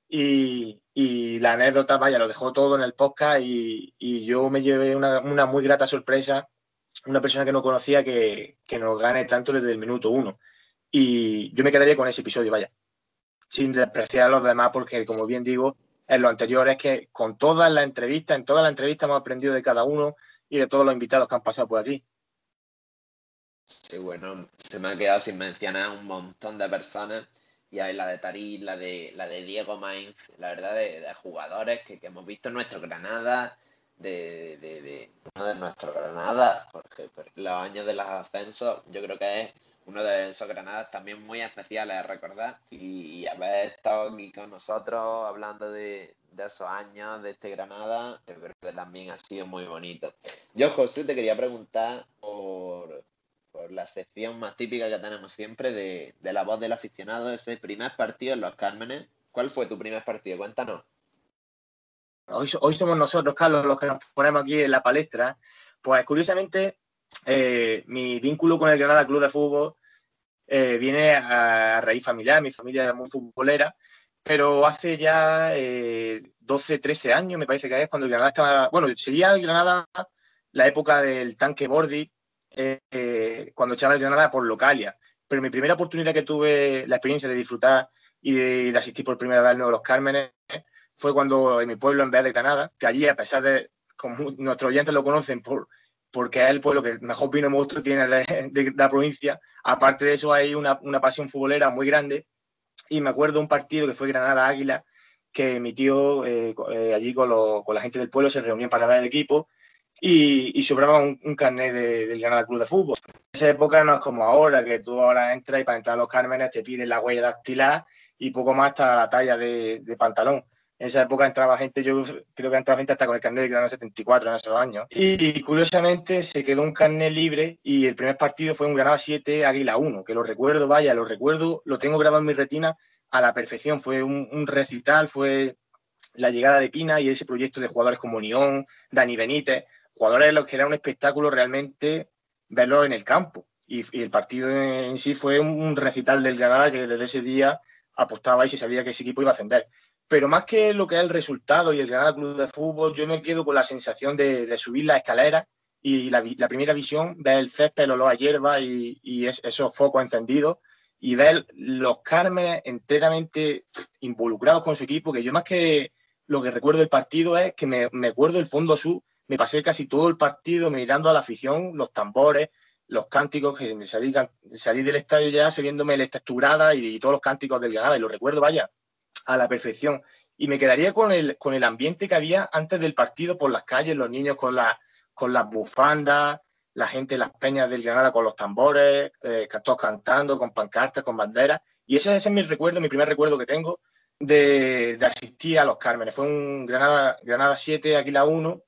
y, 0.09 1.39
la 1.39 1.53
anécdota, 1.53 1.97
vaya, 1.97 2.19
lo 2.19 2.27
dejó 2.27 2.51
todo 2.51 2.75
en 2.75 2.81
el 2.81 2.93
podcast 2.93 3.41
y, 3.41 4.25
yo 4.25 4.49
me 4.49 4.61
llevé 4.61 4.95
una, 4.95 5.45
muy 5.45 5.63
grata 5.63 5.87
sorpresa 5.87 6.49
una 7.05 7.21
persona 7.21 7.45
que 7.45 7.51
no 7.51 7.61
conocía 7.61 8.03
que, 8.03 8.57
nos 8.79 8.99
gane 8.99 9.25
tanto 9.25 9.53
desde 9.53 9.71
el 9.71 9.77
minuto 9.77 10.09
uno. 10.09 10.39
Y 10.91 11.53
yo 11.53 11.63
me 11.63 11.71
quedaría 11.71 11.95
con 11.95 12.07
ese 12.07 12.21
episodio, 12.21 12.51
vaya, 12.51 12.71
sin 13.47 13.71
despreciar 13.71 14.27
a 14.27 14.29
los 14.29 14.43
demás, 14.43 14.71
porque 14.73 15.05
como 15.05 15.25
bien 15.25 15.43
digo, 15.43 15.77
en 16.07 16.21
lo 16.21 16.29
anterior 16.29 16.67
es 16.67 16.77
que 16.77 17.09
con 17.11 17.37
todas 17.37 17.71
las 17.71 17.83
entrevistas, 17.83 18.37
en 18.37 18.45
todas 18.45 18.63
las 18.63 18.71
entrevistas 18.71 19.07
hemos 19.07 19.21
aprendido 19.21 19.53
de 19.53 19.61
cada 19.61 19.83
uno 19.83 20.15
y 20.49 20.57
de 20.57 20.67
todos 20.67 20.83
los 20.83 20.93
invitados 20.93 21.27
que 21.27 21.35
han 21.35 21.43
pasado 21.43 21.67
por 21.67 21.79
aquí. 21.79 22.03
Sí, 23.65 23.99
bueno, 23.99 24.49
se 24.57 24.79
me 24.79 24.89
ha 24.89 24.97
quedado 24.97 25.19
sin 25.19 25.37
mencionar 25.37 25.91
un 25.91 26.05
montón 26.05 26.57
de 26.57 26.67
personas. 26.67 27.27
Y 27.71 27.79
hay 27.79 27.93
la 27.93 28.07
de 28.07 28.17
Tarí, 28.17 28.57
la 28.57 28.75
de, 28.77 29.11
la 29.15 29.27
de 29.27 29.43
Diego 29.43 29.77
Mainz, 29.77 30.15
la 30.37 30.49
verdad, 30.49 30.73
de, 30.73 31.05
jugadores 31.21 31.85
que, 31.85 31.99
que, 31.99 32.07
hemos 32.07 32.25
visto 32.25 32.47
en 32.47 32.55
nuestro 32.55 32.81
Granada, 32.81 33.57
de, 33.97 34.57
de, 34.59 34.81
de, 34.81 35.11
de 35.35 35.55
nuestro 35.55 35.93
Granada, 35.93 36.67
porque 36.71 37.09
los 37.35 37.53
años 37.53 37.85
de 37.85 37.93
los 37.93 38.07
ascensos 38.07 38.81
yo 38.87 39.01
creo 39.01 39.17
que 39.17 39.41
es 39.41 39.53
uno 39.89 40.03
de 40.03 40.29
esos 40.29 40.47
granadas 40.47 40.89
también 40.89 41.25
muy 41.25 41.41
especiales 41.41 41.97
a 41.97 42.03
recordar 42.03 42.59
y, 42.69 43.25
haber 43.27 43.69
estado 43.69 44.13
aquí 44.13 44.31
con 44.31 44.49
nosotros 44.49 45.27
hablando 45.27 45.71
de, 45.71 46.15
esos 46.37 46.61
años, 46.61 47.21
de 47.23 47.31
este 47.31 47.49
Granada, 47.49 48.21
yo 48.27 48.35
creo 48.35 48.55
que 48.61 48.71
también 48.71 49.09
ha 49.09 49.17
sido 49.17 49.45
muy 49.45 49.65
bonito. 49.65 50.13
Yo, 50.53 50.69
José, 50.71 51.03
te 51.03 51.15
quería 51.15 51.35
preguntar 51.35 52.05
por, 52.19 53.03
la 53.69 53.85
sección 53.85 54.39
más 54.39 54.55
típica 54.55 54.89
que 54.89 54.99
tenemos 54.99 55.31
siempre 55.31 55.71
de, 55.71 56.15
la 56.21 56.43
voz 56.43 56.59
del 56.59 56.71
aficionado, 56.71 57.31
ese 57.31 57.57
primer 57.57 57.95
partido 57.95 58.33
en 58.33 58.41
Los 58.41 58.55
Cármenes. 58.55 59.07
¿Cuál 59.31 59.49
fue 59.49 59.67
tu 59.67 59.77
primer 59.77 60.03
partido? 60.03 60.37
Cuéntanos. 60.37 60.83
Hoy, 62.27 62.73
somos 62.73 62.97
nosotros, 62.97 63.33
Carlos, 63.33 63.65
los 63.65 63.79
que 63.79 63.87
nos 63.87 63.97
ponemos 64.13 64.43
aquí 64.43 64.61
en 64.61 64.71
la 64.71 64.83
palestra. 64.83 65.37
Pues 65.81 66.05
curiosamente, 66.05 66.79
eh, 67.25 67.83
mi 67.87 68.19
vínculo 68.19 68.59
con 68.59 68.69
el 68.69 68.77
Granada 68.77 69.05
Club 69.05 69.21
de 69.21 69.29
Fútbol 69.29 69.73
eh, 70.45 70.77
viene 70.77 71.15
a, 71.15 71.81
raíz 71.81 72.03
familiar, 72.03 72.41
mi 72.41 72.51
familia 72.51 72.89
es 72.89 72.95
muy 72.95 73.09
futbolera, 73.09 73.75
pero 74.21 74.65
hace 74.65 74.97
ya 74.97 75.49
12, 75.49 75.53
eh, 75.55 76.79
13 76.79 77.13
años, 77.13 77.39
me 77.39 77.47
parece 77.47 77.69
que 77.69 77.81
es, 77.81 77.89
cuando 77.89 78.05
el 78.05 78.11
Granada 78.11 78.29
estaba, 78.29 78.69
bueno, 78.69 78.87
sería 78.95 79.33
el 79.33 79.41
Granada 79.41 79.87
la 80.51 80.67
época 80.67 81.01
del 81.01 81.37
tanque 81.37 81.67
Bordi, 81.67 82.11
cuando 83.53 83.75
echaba 83.75 83.93
el 83.93 83.99
Granada 83.99 84.31
por 84.31 84.45
Localia. 84.45 84.97
Pero 85.27 85.41
mi 85.41 85.49
primera 85.49 85.75
oportunidad 85.75 86.13
que 86.13 86.23
tuve 86.23 86.85
la 86.87 86.95
experiencia 86.95 87.29
de 87.29 87.35
disfrutar 87.35 87.87
y 88.21 88.33
de, 88.33 88.77
asistir 88.77 89.05
por 89.05 89.17
primera 89.17 89.41
vez 89.41 89.51
al 89.51 89.57
Nuevo 89.57 89.71
Los 89.71 89.81
Cármenes 89.81 90.31
fue 90.95 91.13
cuando 91.13 91.61
en 91.61 91.67
mi 91.67 91.75
pueblo, 91.75 92.03
en 92.03 92.11
vez 92.11 92.23
de 92.23 92.31
Granada, 92.31 92.71
que 92.77 92.87
allí, 92.87 93.07
a 93.07 93.15
pesar 93.15 93.41
de, 93.41 93.71
como 93.95 94.31
nuestros 94.37 94.69
oyentes 94.69 94.93
lo 94.93 95.03
conocen 95.03 95.41
por 95.41 95.67
porque 96.11 96.43
es 96.43 96.49
el 96.49 96.61
pueblo 96.61 96.81
que 96.81 96.97
mejor 96.99 97.29
vino 97.29 97.49
monstruo 97.49 97.83
tiene 97.83 98.07
de, 98.07 98.73
la 98.75 98.89
provincia. 98.89 99.39
Aparte 99.63 100.05
de 100.05 100.13
eso, 100.13 100.33
hay 100.33 100.55
una, 100.55 100.79
pasión 101.01 101.29
futbolera 101.29 101.69
muy 101.69 101.87
grande. 101.87 102.25
Y 102.89 103.01
me 103.01 103.09
acuerdo 103.09 103.39
un 103.39 103.47
partido 103.47 103.85
que 103.85 103.93
fue 103.93 104.07
Granada 104.07 104.47
Águila, 104.47 104.83
que 105.31 105.59
mi 105.59 105.73
tío 105.73 106.25
eh, 106.25 106.55
eh, 106.71 106.93
allí 106.95 107.13
con, 107.13 107.29
la 107.29 107.81
gente 107.81 107.99
del 107.99 108.09
pueblo 108.09 108.29
se 108.29 108.41
reunían 108.41 108.69
para 108.69 108.87
ver 108.87 108.99
el 108.99 109.05
equipo 109.05 109.47
y, 110.01 110.63
sobraba 110.63 110.99
un, 110.99 111.35
carnet 111.35 111.73
del 111.73 112.19
Granada 112.19 112.45
Club 112.45 112.59
de 112.59 112.65
Fútbol. 112.65 112.97
En 113.07 113.21
esa 113.33 113.49
época 113.49 113.83
no 113.83 113.95
es 113.95 113.99
como 113.99 114.23
ahora, 114.23 114.63
que 114.63 114.79
tú 114.79 114.99
ahora 114.99 115.33
entras 115.33 115.61
y 115.61 115.63
para 115.63 115.77
entrar 115.77 115.95
a 115.95 115.97
los 115.97 116.07
Cármenes 116.07 116.51
te 116.51 116.63
piden 116.63 116.89
la 116.89 116.99
huella 116.99 117.21
dactilar 117.21 117.85
y 118.17 118.31
poco 118.31 118.53
más 118.53 118.71
hasta 118.71 118.95
la 118.95 119.09
talla 119.09 119.37
de 119.37 119.95
pantalón. 119.97 120.43
En 120.79 120.87
esa 120.87 121.01
época 121.01 121.25
entraba 121.25 121.57
gente, 121.57 121.83
yo 121.83 122.01
creo 122.33 122.49
que 122.49 122.55
entraba 122.55 122.77
gente 122.77 122.93
hasta 122.93 123.05
con 123.05 123.13
el 123.13 123.21
carnet 123.21 123.43
de 123.43 123.49
Granada 123.49 123.67
74 123.67 124.29
en 124.29 124.35
esos 124.35 124.55
años. 124.55 124.87
Y, 124.89 125.41
curiosamente 125.41 126.21
se 126.21 126.45
quedó 126.45 126.61
un 126.61 126.71
carnet 126.71 127.11
libre 127.11 127.59
y 127.61 127.85
el 127.85 127.95
primer 127.95 128.15
partido 128.15 128.55
fue 128.55 128.67
un 128.67 128.75
Granada 128.75 128.97
7, 128.97 129.45
Águila 129.45 129.75
1, 129.75 130.05
que 130.05 130.13
lo 130.13 130.23
recuerdo, 130.23 130.69
vaya, 130.69 130.93
lo 130.93 131.03
recuerdo, 131.03 131.61
lo 131.65 131.77
tengo 131.79 131.97
grabado 131.97 132.21
en 132.21 132.27
mi 132.27 132.33
retina 132.33 132.77
a 133.11 133.19
la 133.19 133.33
perfección. 133.33 133.81
Fue 133.81 134.01
un, 134.01 134.47
recital, 134.47 135.09
fue 135.09 135.57
la 136.13 136.29
llegada 136.29 136.61
de 136.61 136.69
Pina 136.69 137.01
y 137.01 137.09
ese 137.09 137.25
proyecto 137.25 137.59
de 137.59 137.67
jugadores 137.67 137.99
como 137.99 138.21
Nión, 138.21 138.63
Dani 138.89 139.17
Benítez, 139.17 139.65
jugadores 139.99 140.33
los 140.33 140.45
que 140.45 140.55
era 140.55 140.65
un 140.65 140.73
espectáculo 140.73 141.29
realmente 141.29 142.09
verlo 142.47 142.85
en 142.85 142.93
el 142.93 143.03
campo. 143.03 143.47
Y, 143.67 143.83
el 144.01 144.09
partido 144.09 144.49
en 144.49 144.97
sí 144.97 145.13
fue 145.13 145.39
un 145.39 145.75
recital 145.75 146.23
del 146.23 146.37
Granada 146.37 146.71
que 146.71 146.87
desde 146.87 147.05
ese 147.05 147.21
día 147.21 147.59
apostaba 147.93 148.45
y 148.45 148.49
se 148.49 148.57
sabía 148.57 148.83
que 148.83 148.89
ese 148.91 149.03
equipo 149.03 149.21
iba 149.21 149.29
a 149.29 149.33
ascender 149.33 149.67
pero 150.09 150.27
más 150.27 150.43
que 150.43 150.73
lo 150.73 150.87
que 150.87 150.95
es 150.95 151.01
el 151.01 151.09
resultado 151.09 151.71
y 151.71 151.79
el 151.79 151.87
Granada 151.87 152.15
Club 152.15 152.35
de 152.35 152.47
Fútbol, 152.47 152.95
yo 152.95 153.05
me 153.05 153.21
quedo 153.21 153.45
con 153.45 153.53
la 153.53 153.63
sensación 153.63 154.17
de, 154.17 154.57
subir 154.57 154.85
la 154.85 154.97
escalera 154.97 155.47
y 155.81 156.09
la, 156.09 156.23
primera 156.49 156.73
visión, 156.73 157.15
ver 157.19 157.37
el 157.37 157.51
césped, 157.51 157.83
el 157.83 157.91
olor 157.91 158.11
a 158.11 158.15
hierba 158.15 158.59
y, 158.59 159.27
esos 159.27 159.73
focos 159.73 160.01
encendidos 160.01 160.57
y 160.99 161.13
ver 161.13 161.45
los 161.53 161.99
Cármenes 162.01 162.61
enteramente 162.65 163.65
involucrados 163.99 164.63
con 164.63 164.75
su 164.75 164.83
equipo, 164.83 165.13
que 165.13 165.21
yo 165.21 165.31
más 165.31 165.43
que 165.43 165.93
lo 166.25 166.41
que 166.41 166.51
recuerdo 166.51 166.79
del 166.79 166.89
partido 166.89 167.37
es 167.37 167.53
que 167.53 167.67
me, 167.67 168.07
acuerdo 168.07 168.37
del 168.37 168.47
fondo 168.47 168.75
sur, 168.75 169.03
me 169.29 169.37
pasé 169.37 169.63
casi 169.63 169.85
todo 169.85 170.09
el 170.09 170.17
partido 170.17 170.69
mirando 170.69 171.09
a 171.09 171.13
la 171.13 171.19
afición, 171.19 171.71
los 171.75 171.93
tambores, 171.93 172.49
los 172.87 173.07
cánticos, 173.07 173.57
que 173.57 173.83
salí, 173.83 174.11
salí 174.51 174.81
del 174.81 174.95
estadio 174.95 175.29
ya 175.29 175.51
sabiéndome 175.51 175.95
la 175.95 176.03
estructurada 176.03 176.73
y, 176.73 176.99
todos 176.99 177.13
los 177.13 177.21
cánticos 177.21 177.61
del 177.61 177.71
Granada, 177.71 177.95
y 177.95 177.99
lo 177.99 178.07
recuerdo, 178.07 178.41
vaya, 178.41 178.71
a 179.27 179.37
la 179.37 179.47
perfección. 179.47 180.01
Y 180.35 180.47
me 180.47 180.57
quedaría 180.57 180.93
con 180.93 181.11
el, 181.11 181.37
con 181.37 181.53
el 181.53 181.63
ambiente 181.63 182.07
que 182.07 182.15
había 182.15 182.49
antes 182.51 182.79
del 182.79 182.95
partido 182.95 183.37
por 183.37 183.51
las 183.51 183.63
calles, 183.65 183.95
los 183.95 184.09
niños 184.09 184.35
con, 184.35 184.55
la, 184.55 184.79
con 185.13 185.31
las 185.31 185.47
bufandas, 185.47 186.41
la 186.73 186.87
gente 186.87 187.15
en 187.15 187.19
las 187.19 187.31
peñas 187.31 187.69
del 187.69 187.83
Granada 187.83 188.11
con 188.11 188.23
los 188.23 188.35
tambores, 188.35 189.11
eh, 189.21 189.47
todos 189.63 189.77
cantando, 189.77 190.39
con 190.39 190.51
pancartas, 190.51 191.03
con 191.03 191.15
banderas. 191.15 191.61
Y 191.85 191.97
ese, 191.97 192.15
ese, 192.15 192.29
es 192.29 192.33
mi 192.33 192.41
recuerdo, 192.41 192.81
mi 192.81 192.89
primer 192.89 193.07
recuerdo 193.07 193.37
que 193.37 193.45
tengo 193.45 193.79
de, 194.19 194.97
asistir 195.01 195.59
a 195.59 195.65
los 195.65 195.77
Cármenes. 195.77 196.15
Fue 196.15 196.25
un 196.25 196.65
Granada, 196.65 197.17
Granada 197.21 197.55
7, 197.55 197.95
Aquila 197.95 198.25
1. 198.25 198.63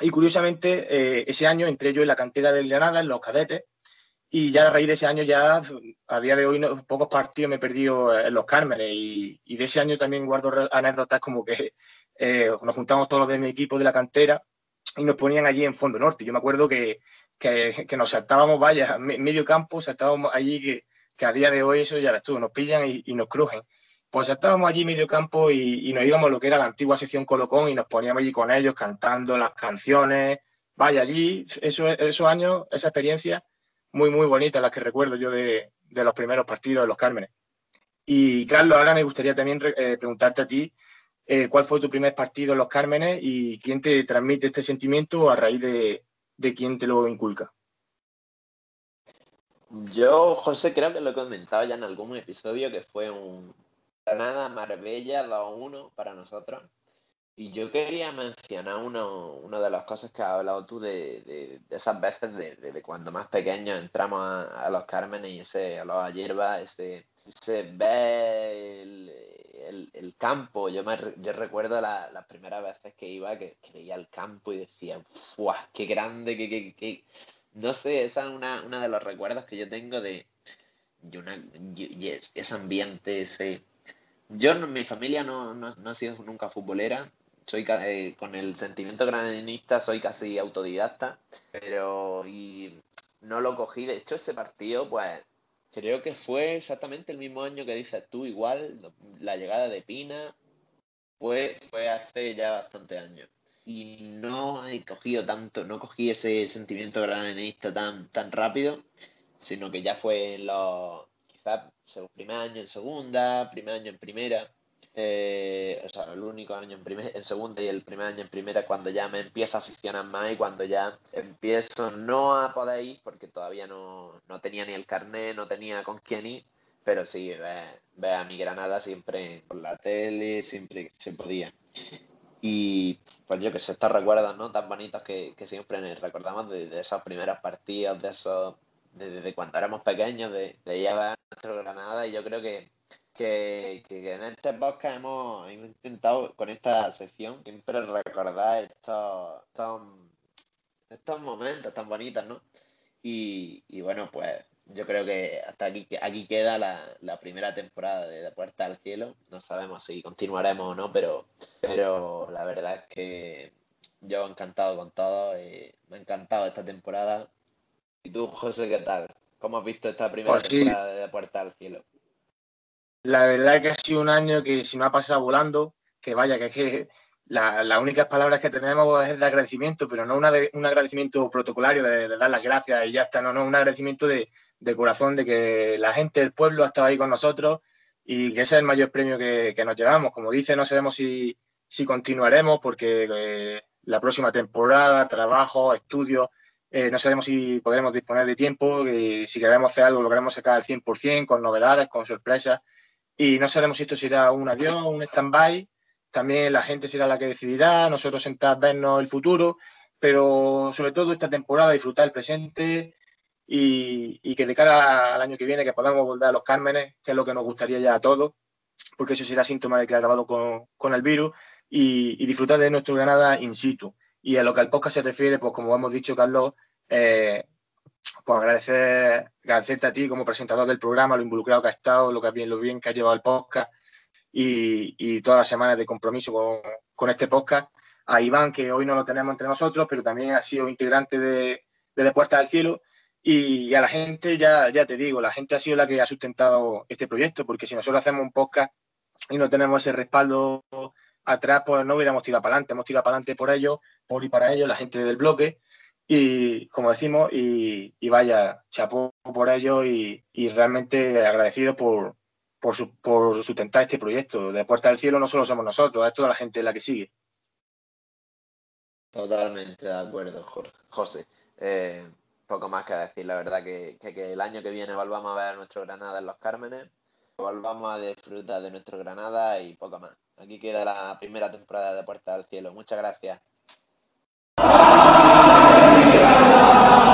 Y 0.00 0.10
curiosamente, 0.10 0.86
eh, 0.90 1.24
ese 1.26 1.46
año 1.46 1.66
entré 1.66 1.92
yo 1.92 2.02
en 2.02 2.08
la 2.08 2.16
cantera 2.16 2.52
del 2.52 2.68
Granada, 2.68 3.00
en 3.00 3.08
los 3.08 3.20
cadetes, 3.20 3.64
y 4.28 4.50
ya 4.50 4.66
a 4.68 4.70
raíz 4.70 4.86
de 4.86 4.94
ese 4.94 5.06
año, 5.06 5.22
ya 5.22 5.62
a 6.08 6.20
día 6.20 6.36
de 6.36 6.46
hoy, 6.46 6.60
pocos 6.86 7.08
partidos 7.08 7.48
me 7.48 7.56
he 7.56 7.58
perdido 7.58 8.18
en 8.18 8.34
los 8.34 8.44
Cármenes. 8.44 8.88
Y, 8.90 9.56
de 9.56 9.64
ese 9.64 9.80
año 9.80 9.96
también 9.96 10.26
guardo 10.26 10.68
anécdotas 10.72 11.20
como 11.20 11.44
que 11.44 11.72
eh, 12.18 12.50
nos 12.62 12.74
juntamos 12.74 13.08
todos 13.08 13.20
los 13.20 13.28
de 13.28 13.38
mi 13.38 13.48
equipo 13.48 13.78
de 13.78 13.84
la 13.84 13.92
cantera 13.92 14.42
y 14.96 15.04
nos 15.04 15.16
ponían 15.16 15.46
allí 15.46 15.64
en 15.64 15.74
Fondo 15.74 15.98
Norte. 15.98 16.24
Yo 16.24 16.32
me 16.32 16.38
acuerdo 16.38 16.68
que, 16.68 16.98
que, 17.38 17.96
nos 17.96 18.10
saltábamos, 18.10 18.58
vaya, 18.58 18.98
medio 18.98 19.44
campo, 19.44 19.80
saltábamos 19.80 20.34
allí 20.34 20.60
que, 20.60 20.84
que, 21.16 21.26
a 21.26 21.32
día 21.32 21.50
de 21.50 21.62
hoy 21.62 21.80
eso 21.80 21.98
ya 21.98 22.12
ves 22.12 22.22
nos 22.28 22.50
pillan 22.50 22.82
y, 22.86 23.14
nos 23.14 23.28
crujen. 23.28 23.62
Pues 24.16 24.28
saltábamos 24.28 24.70
allí 24.70 24.86
medio 24.86 25.06
campo 25.06 25.50
y, 25.50 25.92
nos 25.92 26.02
íbamos 26.02 26.28
a 26.28 26.30
lo 26.30 26.40
que 26.40 26.46
era 26.46 26.56
la 26.56 26.64
antigua 26.64 26.96
sección 26.96 27.26
Colocón 27.26 27.68
y 27.68 27.74
nos 27.74 27.84
poníamos 27.84 28.22
allí 28.22 28.32
con 28.32 28.50
ellos 28.50 28.72
cantando 28.72 29.36
las 29.36 29.52
canciones. 29.52 30.38
Vaya, 30.74 31.02
allí, 31.02 31.44
eso, 31.60 31.86
esos 31.86 32.26
años, 32.26 32.64
esa 32.70 32.88
experiencia 32.88 33.44
muy, 33.92 34.08
muy 34.08 34.26
bonitas 34.26 34.62
las 34.62 34.70
que 34.70 34.80
recuerdo 34.80 35.16
yo 35.16 35.30
de, 35.30 35.70
los 35.90 36.14
primeros 36.14 36.46
partidos 36.46 36.84
de 36.84 36.88
los 36.88 36.96
Cármenes. 36.96 37.28
Y 38.06 38.46
Carlos, 38.46 38.78
ahora 38.78 38.94
me 38.94 39.02
gustaría 39.02 39.34
también 39.34 39.60
eh, 39.76 39.98
preguntarte 39.98 40.40
a 40.40 40.48
ti, 40.48 40.72
eh, 41.26 41.50
¿cuál 41.50 41.64
fue 41.64 41.78
tu 41.78 41.90
primer 41.90 42.14
partido 42.14 42.52
en 42.52 42.58
los 42.58 42.68
Cármenes 42.68 43.18
y 43.20 43.58
quién 43.58 43.82
te 43.82 44.02
transmite 44.04 44.46
este 44.46 44.62
sentimiento 44.62 45.28
a 45.28 45.36
raíz 45.36 45.60
de, 45.60 46.54
quién 46.54 46.78
te 46.78 46.86
lo 46.86 47.06
inculca? 47.06 47.52
Yo, 49.92 50.36
José, 50.36 50.72
creo 50.72 50.90
que 50.90 51.02
lo 51.02 51.10
he 51.10 51.12
comentado 51.12 51.64
ya 51.64 51.74
en 51.74 51.84
algún 51.84 52.16
episodio 52.16 52.70
que 52.70 52.80
fue 52.80 53.10
un 53.10 53.54
Granada 54.06 54.48
Marbella 54.48 55.26
2-1 55.26 55.90
para 55.94 56.14
nosotros. 56.14 56.62
Y 57.34 57.50
yo 57.50 57.70
quería 57.70 58.12
mencionar 58.12 58.76
uno, 58.76 59.32
una 59.32 59.60
de 59.60 59.68
las 59.68 59.84
cosas 59.84 60.10
que 60.12 60.22
has 60.22 60.30
hablado 60.30 60.64
tú 60.64 60.78
de, 60.80 61.60
esas 61.68 62.00
veces 62.00 62.34
de, 62.34 62.82
cuando 62.82 63.12
más 63.12 63.26
pequeños 63.26 63.78
entramos 63.78 64.20
a, 64.22 64.70
los 64.70 64.84
Cármenes 64.86 65.32
y 65.32 65.40
ese 65.40 65.80
a 65.80 66.10
hierba, 66.10 66.60
ese, 66.60 67.04
ve 67.74 68.82
el, 69.92 70.14
campo. 70.16 70.70
Yo, 70.70 70.82
me, 70.82 70.96
yo 71.18 71.32
recuerdo 71.32 71.78
las 71.80 72.26
primeras 72.26 72.62
veces 72.62 72.94
que 72.94 73.06
iba, 73.06 73.36
que, 73.36 73.58
veía 73.74 73.96
el 73.96 74.08
campo 74.08 74.52
y 74.52 74.58
decía, 74.58 75.02
¡fuah! 75.34 75.68
¡Qué 75.74 75.84
grande! 75.84 76.36
Qué, 76.36 76.74
qué, 76.74 77.04
No 77.54 77.72
sé, 77.74 78.04
esa 78.04 78.22
es 78.22 78.30
una, 78.30 78.62
una 78.62 78.80
de 78.80 78.88
los 78.88 79.02
recuerdos 79.02 79.44
que 79.44 79.58
yo 79.58 79.68
tengo 79.68 80.00
de, 80.00 80.26
una, 81.02 81.44
ese 82.34 82.54
ambiente, 82.54 83.20
ese... 83.20 83.62
Yo, 84.28 84.54
mi 84.66 84.84
familia 84.84 85.22
no, 85.22 85.54
no, 85.54 85.74
no 85.76 85.90
ha 85.90 85.94
sido 85.94 86.16
nunca 86.24 86.48
futbolera, 86.48 87.10
soy 87.44 87.64
eh, 87.68 88.16
con 88.18 88.34
el 88.34 88.56
sentimiento 88.56 89.06
granadinista 89.06 89.78
soy 89.78 90.00
casi 90.00 90.36
autodidacta, 90.36 91.18
pero 91.52 92.26
y 92.26 92.80
no 93.20 93.40
lo 93.40 93.54
cogí. 93.54 93.86
De 93.86 93.96
hecho, 93.96 94.16
ese 94.16 94.34
partido, 94.34 94.90
pues 94.90 95.22
creo 95.72 96.02
que 96.02 96.14
fue 96.14 96.56
exactamente 96.56 97.12
el 97.12 97.18
mismo 97.18 97.42
año 97.42 97.64
que 97.64 97.76
dices 97.76 98.04
tú, 98.10 98.26
igual, 98.26 98.92
la 99.20 99.36
llegada 99.36 99.68
de 99.68 99.82
Pina 99.82 100.34
fue, 101.18 101.60
fue 101.70 101.88
hace 101.88 102.34
ya 102.34 102.50
bastante 102.52 102.98
años. 102.98 103.28
Y 103.64 104.08
no 104.12 104.66
he 104.66 104.84
cogido 104.84 105.24
tanto, 105.24 105.64
no 105.64 105.78
cogí 105.78 106.10
ese 106.10 106.46
sentimiento 106.46 107.00
granadinista 107.00 107.72
tan, 107.72 108.08
tan 108.10 108.32
rápido, 108.32 108.82
sino 109.38 109.70
que 109.70 109.82
ya 109.82 109.94
fue 109.94 110.34
en 110.34 110.46
los, 110.46 111.06
quizás, 111.84 112.08
primer 112.14 112.36
año 112.36 112.60
en 112.60 112.66
segunda, 112.66 113.50
primer 113.50 113.74
año 113.74 113.90
en 113.90 113.98
primera 113.98 114.50
eh, 114.98 115.82
o 115.84 115.88
sea, 115.88 116.04
el 116.04 116.22
único 116.22 116.54
año 116.54 116.74
en, 116.74 116.82
primer, 116.82 117.14
en 117.14 117.22
segunda 117.22 117.60
y 117.60 117.68
el 117.68 117.82
primer 117.82 118.06
año 118.06 118.22
en 118.22 118.30
primera 118.30 118.64
cuando 118.64 118.88
ya 118.88 119.08
me 119.08 119.20
empiezo 119.20 119.58
a 119.58 119.60
aficionar 119.60 120.06
más 120.06 120.32
y 120.32 120.36
cuando 120.36 120.64
ya 120.64 120.98
empiezo 121.12 121.90
no 121.90 122.34
a 122.40 122.54
poder 122.54 122.82
ir 122.82 123.00
porque 123.04 123.28
todavía 123.28 123.66
no, 123.66 124.22
tenía 124.40 124.64
ni 124.64 124.72
el 124.72 124.86
carnet, 124.86 125.36
no 125.36 125.46
tenía 125.46 125.84
con 125.84 125.98
quién 125.98 126.24
ir, 126.24 126.46
pero 126.82 127.04
sí, 127.04 127.30
ve, 127.94 128.10
a 128.10 128.24
mi 128.24 128.38
Granada 128.38 128.80
siempre 128.80 129.44
por 129.46 129.58
la 129.58 129.76
tele, 129.76 130.40
siempre 130.40 130.90
se 130.94 131.12
podía. 131.12 131.52
Y 132.40 132.98
pues 133.26 133.42
yo 133.42 133.52
que 133.52 133.58
sé, 133.58 133.72
estos 133.72 133.92
recuerdos, 133.92 134.34
¿no? 134.38 134.50
Tan 134.50 134.66
bonitos 134.66 135.02
que, 135.02 135.34
siempre 135.42 135.94
recordamos 135.96 136.48
de, 136.48 136.78
esos 136.78 137.02
primeros 137.02 137.38
partidos, 137.40 138.00
de 138.00 138.08
esos, 138.08 138.54
de, 138.96 139.34
cuando 139.34 139.58
éramos 139.58 139.82
pequeños, 139.82 140.32
de, 140.32 140.58
de 140.64 140.78
llevar 140.78 141.18
nuestro 141.30 141.56
Granada 141.56 142.06
y 142.06 142.12
yo 142.12 142.24
creo 142.24 142.40
que, 142.40 142.70
que, 143.14 143.82
en 143.88 144.24
este 144.24 144.52
podcast 144.54 144.96
hemos, 144.96 145.50
intentado 145.50 146.34
con 146.34 146.48
esta 146.48 146.92
sección 146.92 147.42
siempre 147.44 147.80
recordar 147.80 148.64
estos, 148.64 149.42
estos, 150.90 151.20
momentos 151.20 151.72
tan 151.74 151.88
bonitos, 151.88 152.26
¿no? 152.26 152.40
Y, 153.02 153.64
y 153.68 153.80
bueno, 153.80 154.10
pues 154.12 154.44
yo 154.66 154.84
creo 154.86 155.04
que 155.04 155.40
hasta 155.46 155.66
aquí, 155.66 155.86
aquí 156.00 156.26
queda 156.26 156.58
la, 156.58 157.18
primera 157.20 157.54
temporada 157.54 158.06
de, 158.06 158.30
Puerta 158.32 158.66
al 158.66 158.78
Cielo. 158.78 159.16
No 159.30 159.40
sabemos 159.40 159.84
si 159.84 160.02
continuaremos 160.02 160.72
o 160.72 160.74
no, 160.74 160.92
pero, 160.92 161.26
pero 161.60 162.28
la 162.30 162.44
verdad 162.44 162.76
es 162.76 162.84
que 162.88 163.52
yo 164.00 164.26
encantado 164.26 164.76
con 164.76 164.90
todo. 164.90 165.36
Eh, 165.36 165.74
me 165.88 165.96
ha 165.96 166.00
encantado 166.00 166.46
esta 166.46 166.64
temporada. 166.64 167.28
¿Y 168.06 168.10
tú, 168.10 168.28
José, 168.28 168.68
qué 168.68 168.78
tal? 168.78 169.12
¿Cómo 169.36 169.58
has 169.58 169.64
visto 169.64 169.88
esta 169.88 170.12
primera 170.12 170.32
pues 170.32 170.46
temporada 170.46 170.94
de 170.94 171.08
Puerta 171.08 171.40
al 171.40 171.52
Cielo? 171.54 171.84
La 173.02 173.26
verdad 173.26 173.56
es 173.56 173.62
que 173.62 173.68
ha 173.70 173.74
sido 173.74 174.00
un 174.00 174.08
año 174.08 174.44
que 174.44 174.64
si 174.64 174.78
me 174.78 174.84
ha 174.84 174.92
pasado 174.92 175.22
volando, 175.22 175.74
que 176.00 176.14
vaya, 176.14 176.38
que 176.38 176.44
es 176.44 176.54
que 176.54 176.88
las 177.26 177.78
únicas 177.80 178.06
palabras 178.06 178.38
que 178.38 178.48
tenemos 178.48 179.04
es 179.04 179.18
de 179.18 179.26
agradecimiento, 179.26 179.88
pero 179.88 180.06
no 180.06 180.16
un 180.18 180.24
agradecimiento 180.66 181.28
protocolario 181.28 181.82
de, 181.82 182.06
de, 182.06 182.16
dar 182.16 182.30
las 182.30 182.44
gracias 182.44 182.86
y 182.86 182.92
ya 182.92 183.02
está, 183.02 183.20
no, 183.20 183.32
no, 183.32 183.44
un 183.44 183.56
agradecimiento 183.56 184.06
de, 184.06 184.30
de 184.60 184.76
corazón 184.76 185.16
de 185.16 185.24
que 185.24 185.76
la 185.80 185.92
gente 185.92 186.20
del 186.20 186.32
pueblo 186.32 186.62
ha 186.62 186.66
estado 186.66 186.86
ahí 186.86 186.96
con 186.96 187.10
nosotros 187.10 187.58
y 188.04 188.34
que 188.34 188.42
ese 188.42 188.54
es 188.54 188.60
el 188.60 188.66
mayor 188.66 188.92
premio 188.92 189.18
que, 189.18 189.64
nos 189.66 189.74
llevamos. 189.74 190.12
Como 190.12 190.30
dice, 190.30 190.54
no 190.54 190.64
sabemos 190.64 190.94
si, 190.94 191.36
continuaremos 191.84 192.60
porque 192.62 193.08
eh, 193.12 193.62
la 193.82 194.00
próxima 194.00 194.30
temporada, 194.30 195.08
trabajo, 195.08 195.74
estudios, 195.74 196.28
eh, 196.78 196.90
no 196.90 196.98
sabemos 196.98 197.24
si 197.24 197.60
podremos 197.60 197.92
disponer 197.92 198.26
de 198.26 198.36
tiempo, 198.36 198.84
si 198.84 199.40
queremos 199.40 199.70
hacer 199.70 199.84
algo 199.84 200.02
lo 200.02 200.08
queremos 200.08 200.34
sacar 200.34 200.56
al 200.56 200.64
100%, 200.64 201.26
con 201.26 201.42
novedades, 201.42 201.88
con 201.88 202.04
sorpresas. 202.04 202.60
Y 203.16 203.38
no 203.38 203.48
sabemos 203.48 203.78
si 203.78 203.84
esto 203.84 203.96
será 203.96 204.30
un 204.32 204.48
adiós, 204.48 204.82
un 204.84 205.02
stand-by. 205.02 205.68
También 206.10 206.52
la 206.52 206.62
gente 206.62 206.88
será 206.88 207.06
la 207.06 207.18
que 207.18 207.26
decidirá, 207.26 207.88
nosotros 207.88 208.22
sentar, 208.22 208.58
vernos 208.58 209.00
el 209.00 209.06
futuro, 209.06 209.56
pero 209.98 210.70
sobre 210.74 210.92
todo 210.92 211.12
esta 211.12 211.30
temporada 211.30 211.72
disfrutar 211.72 212.06
el 212.06 212.12
presente, 212.12 212.94
y, 213.46 214.34
que 214.34 214.46
de 214.46 214.54
cara 214.54 215.14
al 215.14 215.22
año 215.22 215.36
que 215.36 215.44
viene 215.44 215.64
que 215.64 215.72
podamos 215.72 216.04
volver 216.04 216.28
a 216.28 216.32
los 216.32 216.42
Cármenes, 216.42 216.94
que 217.02 217.12
es 217.12 217.16
lo 217.16 217.24
que 217.24 217.34
nos 217.34 217.44
gustaría 217.44 217.78
ya 217.78 217.94
a 217.94 218.00
todos, 218.00 218.32
porque 218.96 219.14
eso 219.14 219.24
será 219.24 219.44
síntoma 219.44 219.78
de 219.78 219.86
que 219.86 219.94
ha 219.94 219.98
acabado 219.98 220.26
con, 220.26 220.94
el 220.94 221.02
virus 221.02 221.34
y, 221.68 222.24
disfrutar 222.26 222.58
de 222.58 222.70
nuestro 222.70 222.94
Granada 222.94 223.40
in 223.40 223.54
situ. 223.54 223.94
Y 224.20 224.36
a 224.38 224.42
lo 224.42 224.52
que 224.52 224.60
al 224.60 224.70
podcast 224.70 224.94
se 224.94 225.02
refiere, 225.02 225.38
pues 225.38 225.52
como 225.52 225.74
hemos 225.74 225.92
dicho, 225.92 226.16
Carlos, 226.16 226.54
eh, 226.88 227.44
pues 228.24 228.38
agradecer, 228.38 229.30
agradecerte 229.44 229.86
a 229.86 229.92
ti 229.92 230.08
como 230.08 230.24
presentador 230.24 230.66
del 230.66 230.78
programa, 230.78 231.16
lo 231.16 231.22
involucrado 231.22 231.62
que 231.62 231.68
has 231.68 231.76
estado, 231.76 232.12
lo, 232.12 232.20
que 232.20 232.30
bien, 232.30 232.50
lo 232.50 232.58
bien 232.58 232.80
que 232.80 232.88
has 232.88 232.94
llevado 232.94 233.14
el 233.14 233.22
podcast 233.22 233.72
y, 234.32 235.20
todas 235.22 235.38
las 235.38 235.48
semanas 235.48 235.78
de 235.78 235.86
compromiso 235.86 236.32
con, 236.32 236.60
con, 236.94 237.10
este 237.10 237.28
podcast. 237.28 237.68
A 238.06 238.20
Iván, 238.20 238.52
que 238.52 238.70
hoy 238.70 238.86
no 238.86 238.94
lo 238.94 239.04
tenemos 239.04 239.32
entre 239.32 239.48
nosotros, 239.48 239.86
pero 239.88 240.02
también 240.02 240.32
ha 240.32 240.42
sido 240.42 240.68
integrante 240.68 241.18
de, 241.18 241.64
de, 241.96 242.04
de 242.04 242.12
del 242.12 242.48
Cielo 242.48 242.80
y 243.28 243.74
a 243.74 243.80
la 243.80 243.88
gente, 243.88 244.38
ya, 244.38 244.68
ya 244.70 244.86
te 244.86 244.96
digo, 244.96 245.20
la 245.20 245.32
gente 245.32 245.56
ha 245.56 245.58
sido 245.58 245.76
la 245.76 245.88
que 245.88 246.00
ha 246.00 246.06
sustentado 246.06 246.86
este 246.88 247.08
proyecto, 247.08 247.44
porque 247.44 247.66
si 247.66 247.74
nosotros 247.74 248.00
hacemos 248.00 248.22
un 248.22 248.30
podcast 248.30 248.72
y 249.28 249.36
no 249.36 249.50
tenemos 249.50 249.82
ese 249.82 249.90
respaldo 249.90 250.64
atrás, 251.24 251.64
pues 251.66 251.84
no 251.84 251.96
hubiéramos 251.96 252.22
tirado 252.22 252.40
para 252.40 252.54
adelante. 252.54 252.74
Hemos 252.74 252.84
tirado 252.84 253.02
para 253.02 253.16
adelante 253.16 253.34
por 253.34 253.50
ellos, 253.50 253.78
por 254.06 254.22
y 254.22 254.28
para 254.28 254.52
ellos, 254.52 254.68
la 254.68 254.76
gente 254.76 255.02
del 255.02 255.16
bloque. 255.16 255.58
Y 256.08 256.68
como 256.68 256.90
decimos, 256.90 257.30
y, 257.32 258.08
vaya, 258.08 258.64
chapó 258.68 259.14
por 259.22 259.48
ellos 259.48 259.84
y, 259.84 260.48
realmente 260.54 261.26
agradecido 261.26 261.74
por, 261.74 262.16
por, 262.60 262.74
por 263.00 263.42
sustentar 263.42 263.82
este 263.82 263.98
proyecto. 263.98 264.52
De 264.52 264.64
Puerta 264.64 264.88
del 264.88 264.98
Cielo 264.98 265.18
no 265.18 265.26
solo 265.26 265.44
somos 265.44 265.64
nosotros, 265.64 266.06
es 266.06 266.14
toda 266.14 266.28
la 266.28 266.34
gente 266.34 266.62
la 266.62 266.72
que 266.72 266.80
sigue. 266.80 267.12
Totalmente 269.10 269.86
de 269.86 269.98
acuerdo, 269.98 270.44
José. 270.90 271.26
Eh, 271.56 272.06
poco 272.46 272.68
más 272.68 272.86
que 272.86 272.94
decir, 272.94 273.26
la 273.26 273.36
verdad 273.36 273.64
que, 273.64 273.98
que, 274.00 274.32
el 274.32 274.40
año 274.40 274.62
que 274.62 274.70
viene 274.70 274.94
volvamos 274.94 275.32
a 275.32 275.42
ver 275.42 275.56
nuestro 275.56 275.82
Granada 275.82 276.18
en 276.18 276.26
los 276.26 276.36
Cármenes, 276.36 276.88
volvamos 277.36 277.92
a 277.92 277.98
disfrutar 277.98 278.62
de 278.62 278.70
nuestro 278.70 278.98
Granada 278.98 279.60
y 279.60 279.74
poco 279.74 279.98
más. 279.98 280.12
Aquí 280.36 280.60
queda 280.60 280.84
la 280.84 281.18
primera 281.18 281.50
temporada 281.50 281.94
de 281.94 282.04
Puerta 282.04 282.34
al 282.34 282.46
Cielo. 282.46 282.72
Muchas 282.72 282.98
gracias. 282.98 283.40
Amen. 286.56 287.05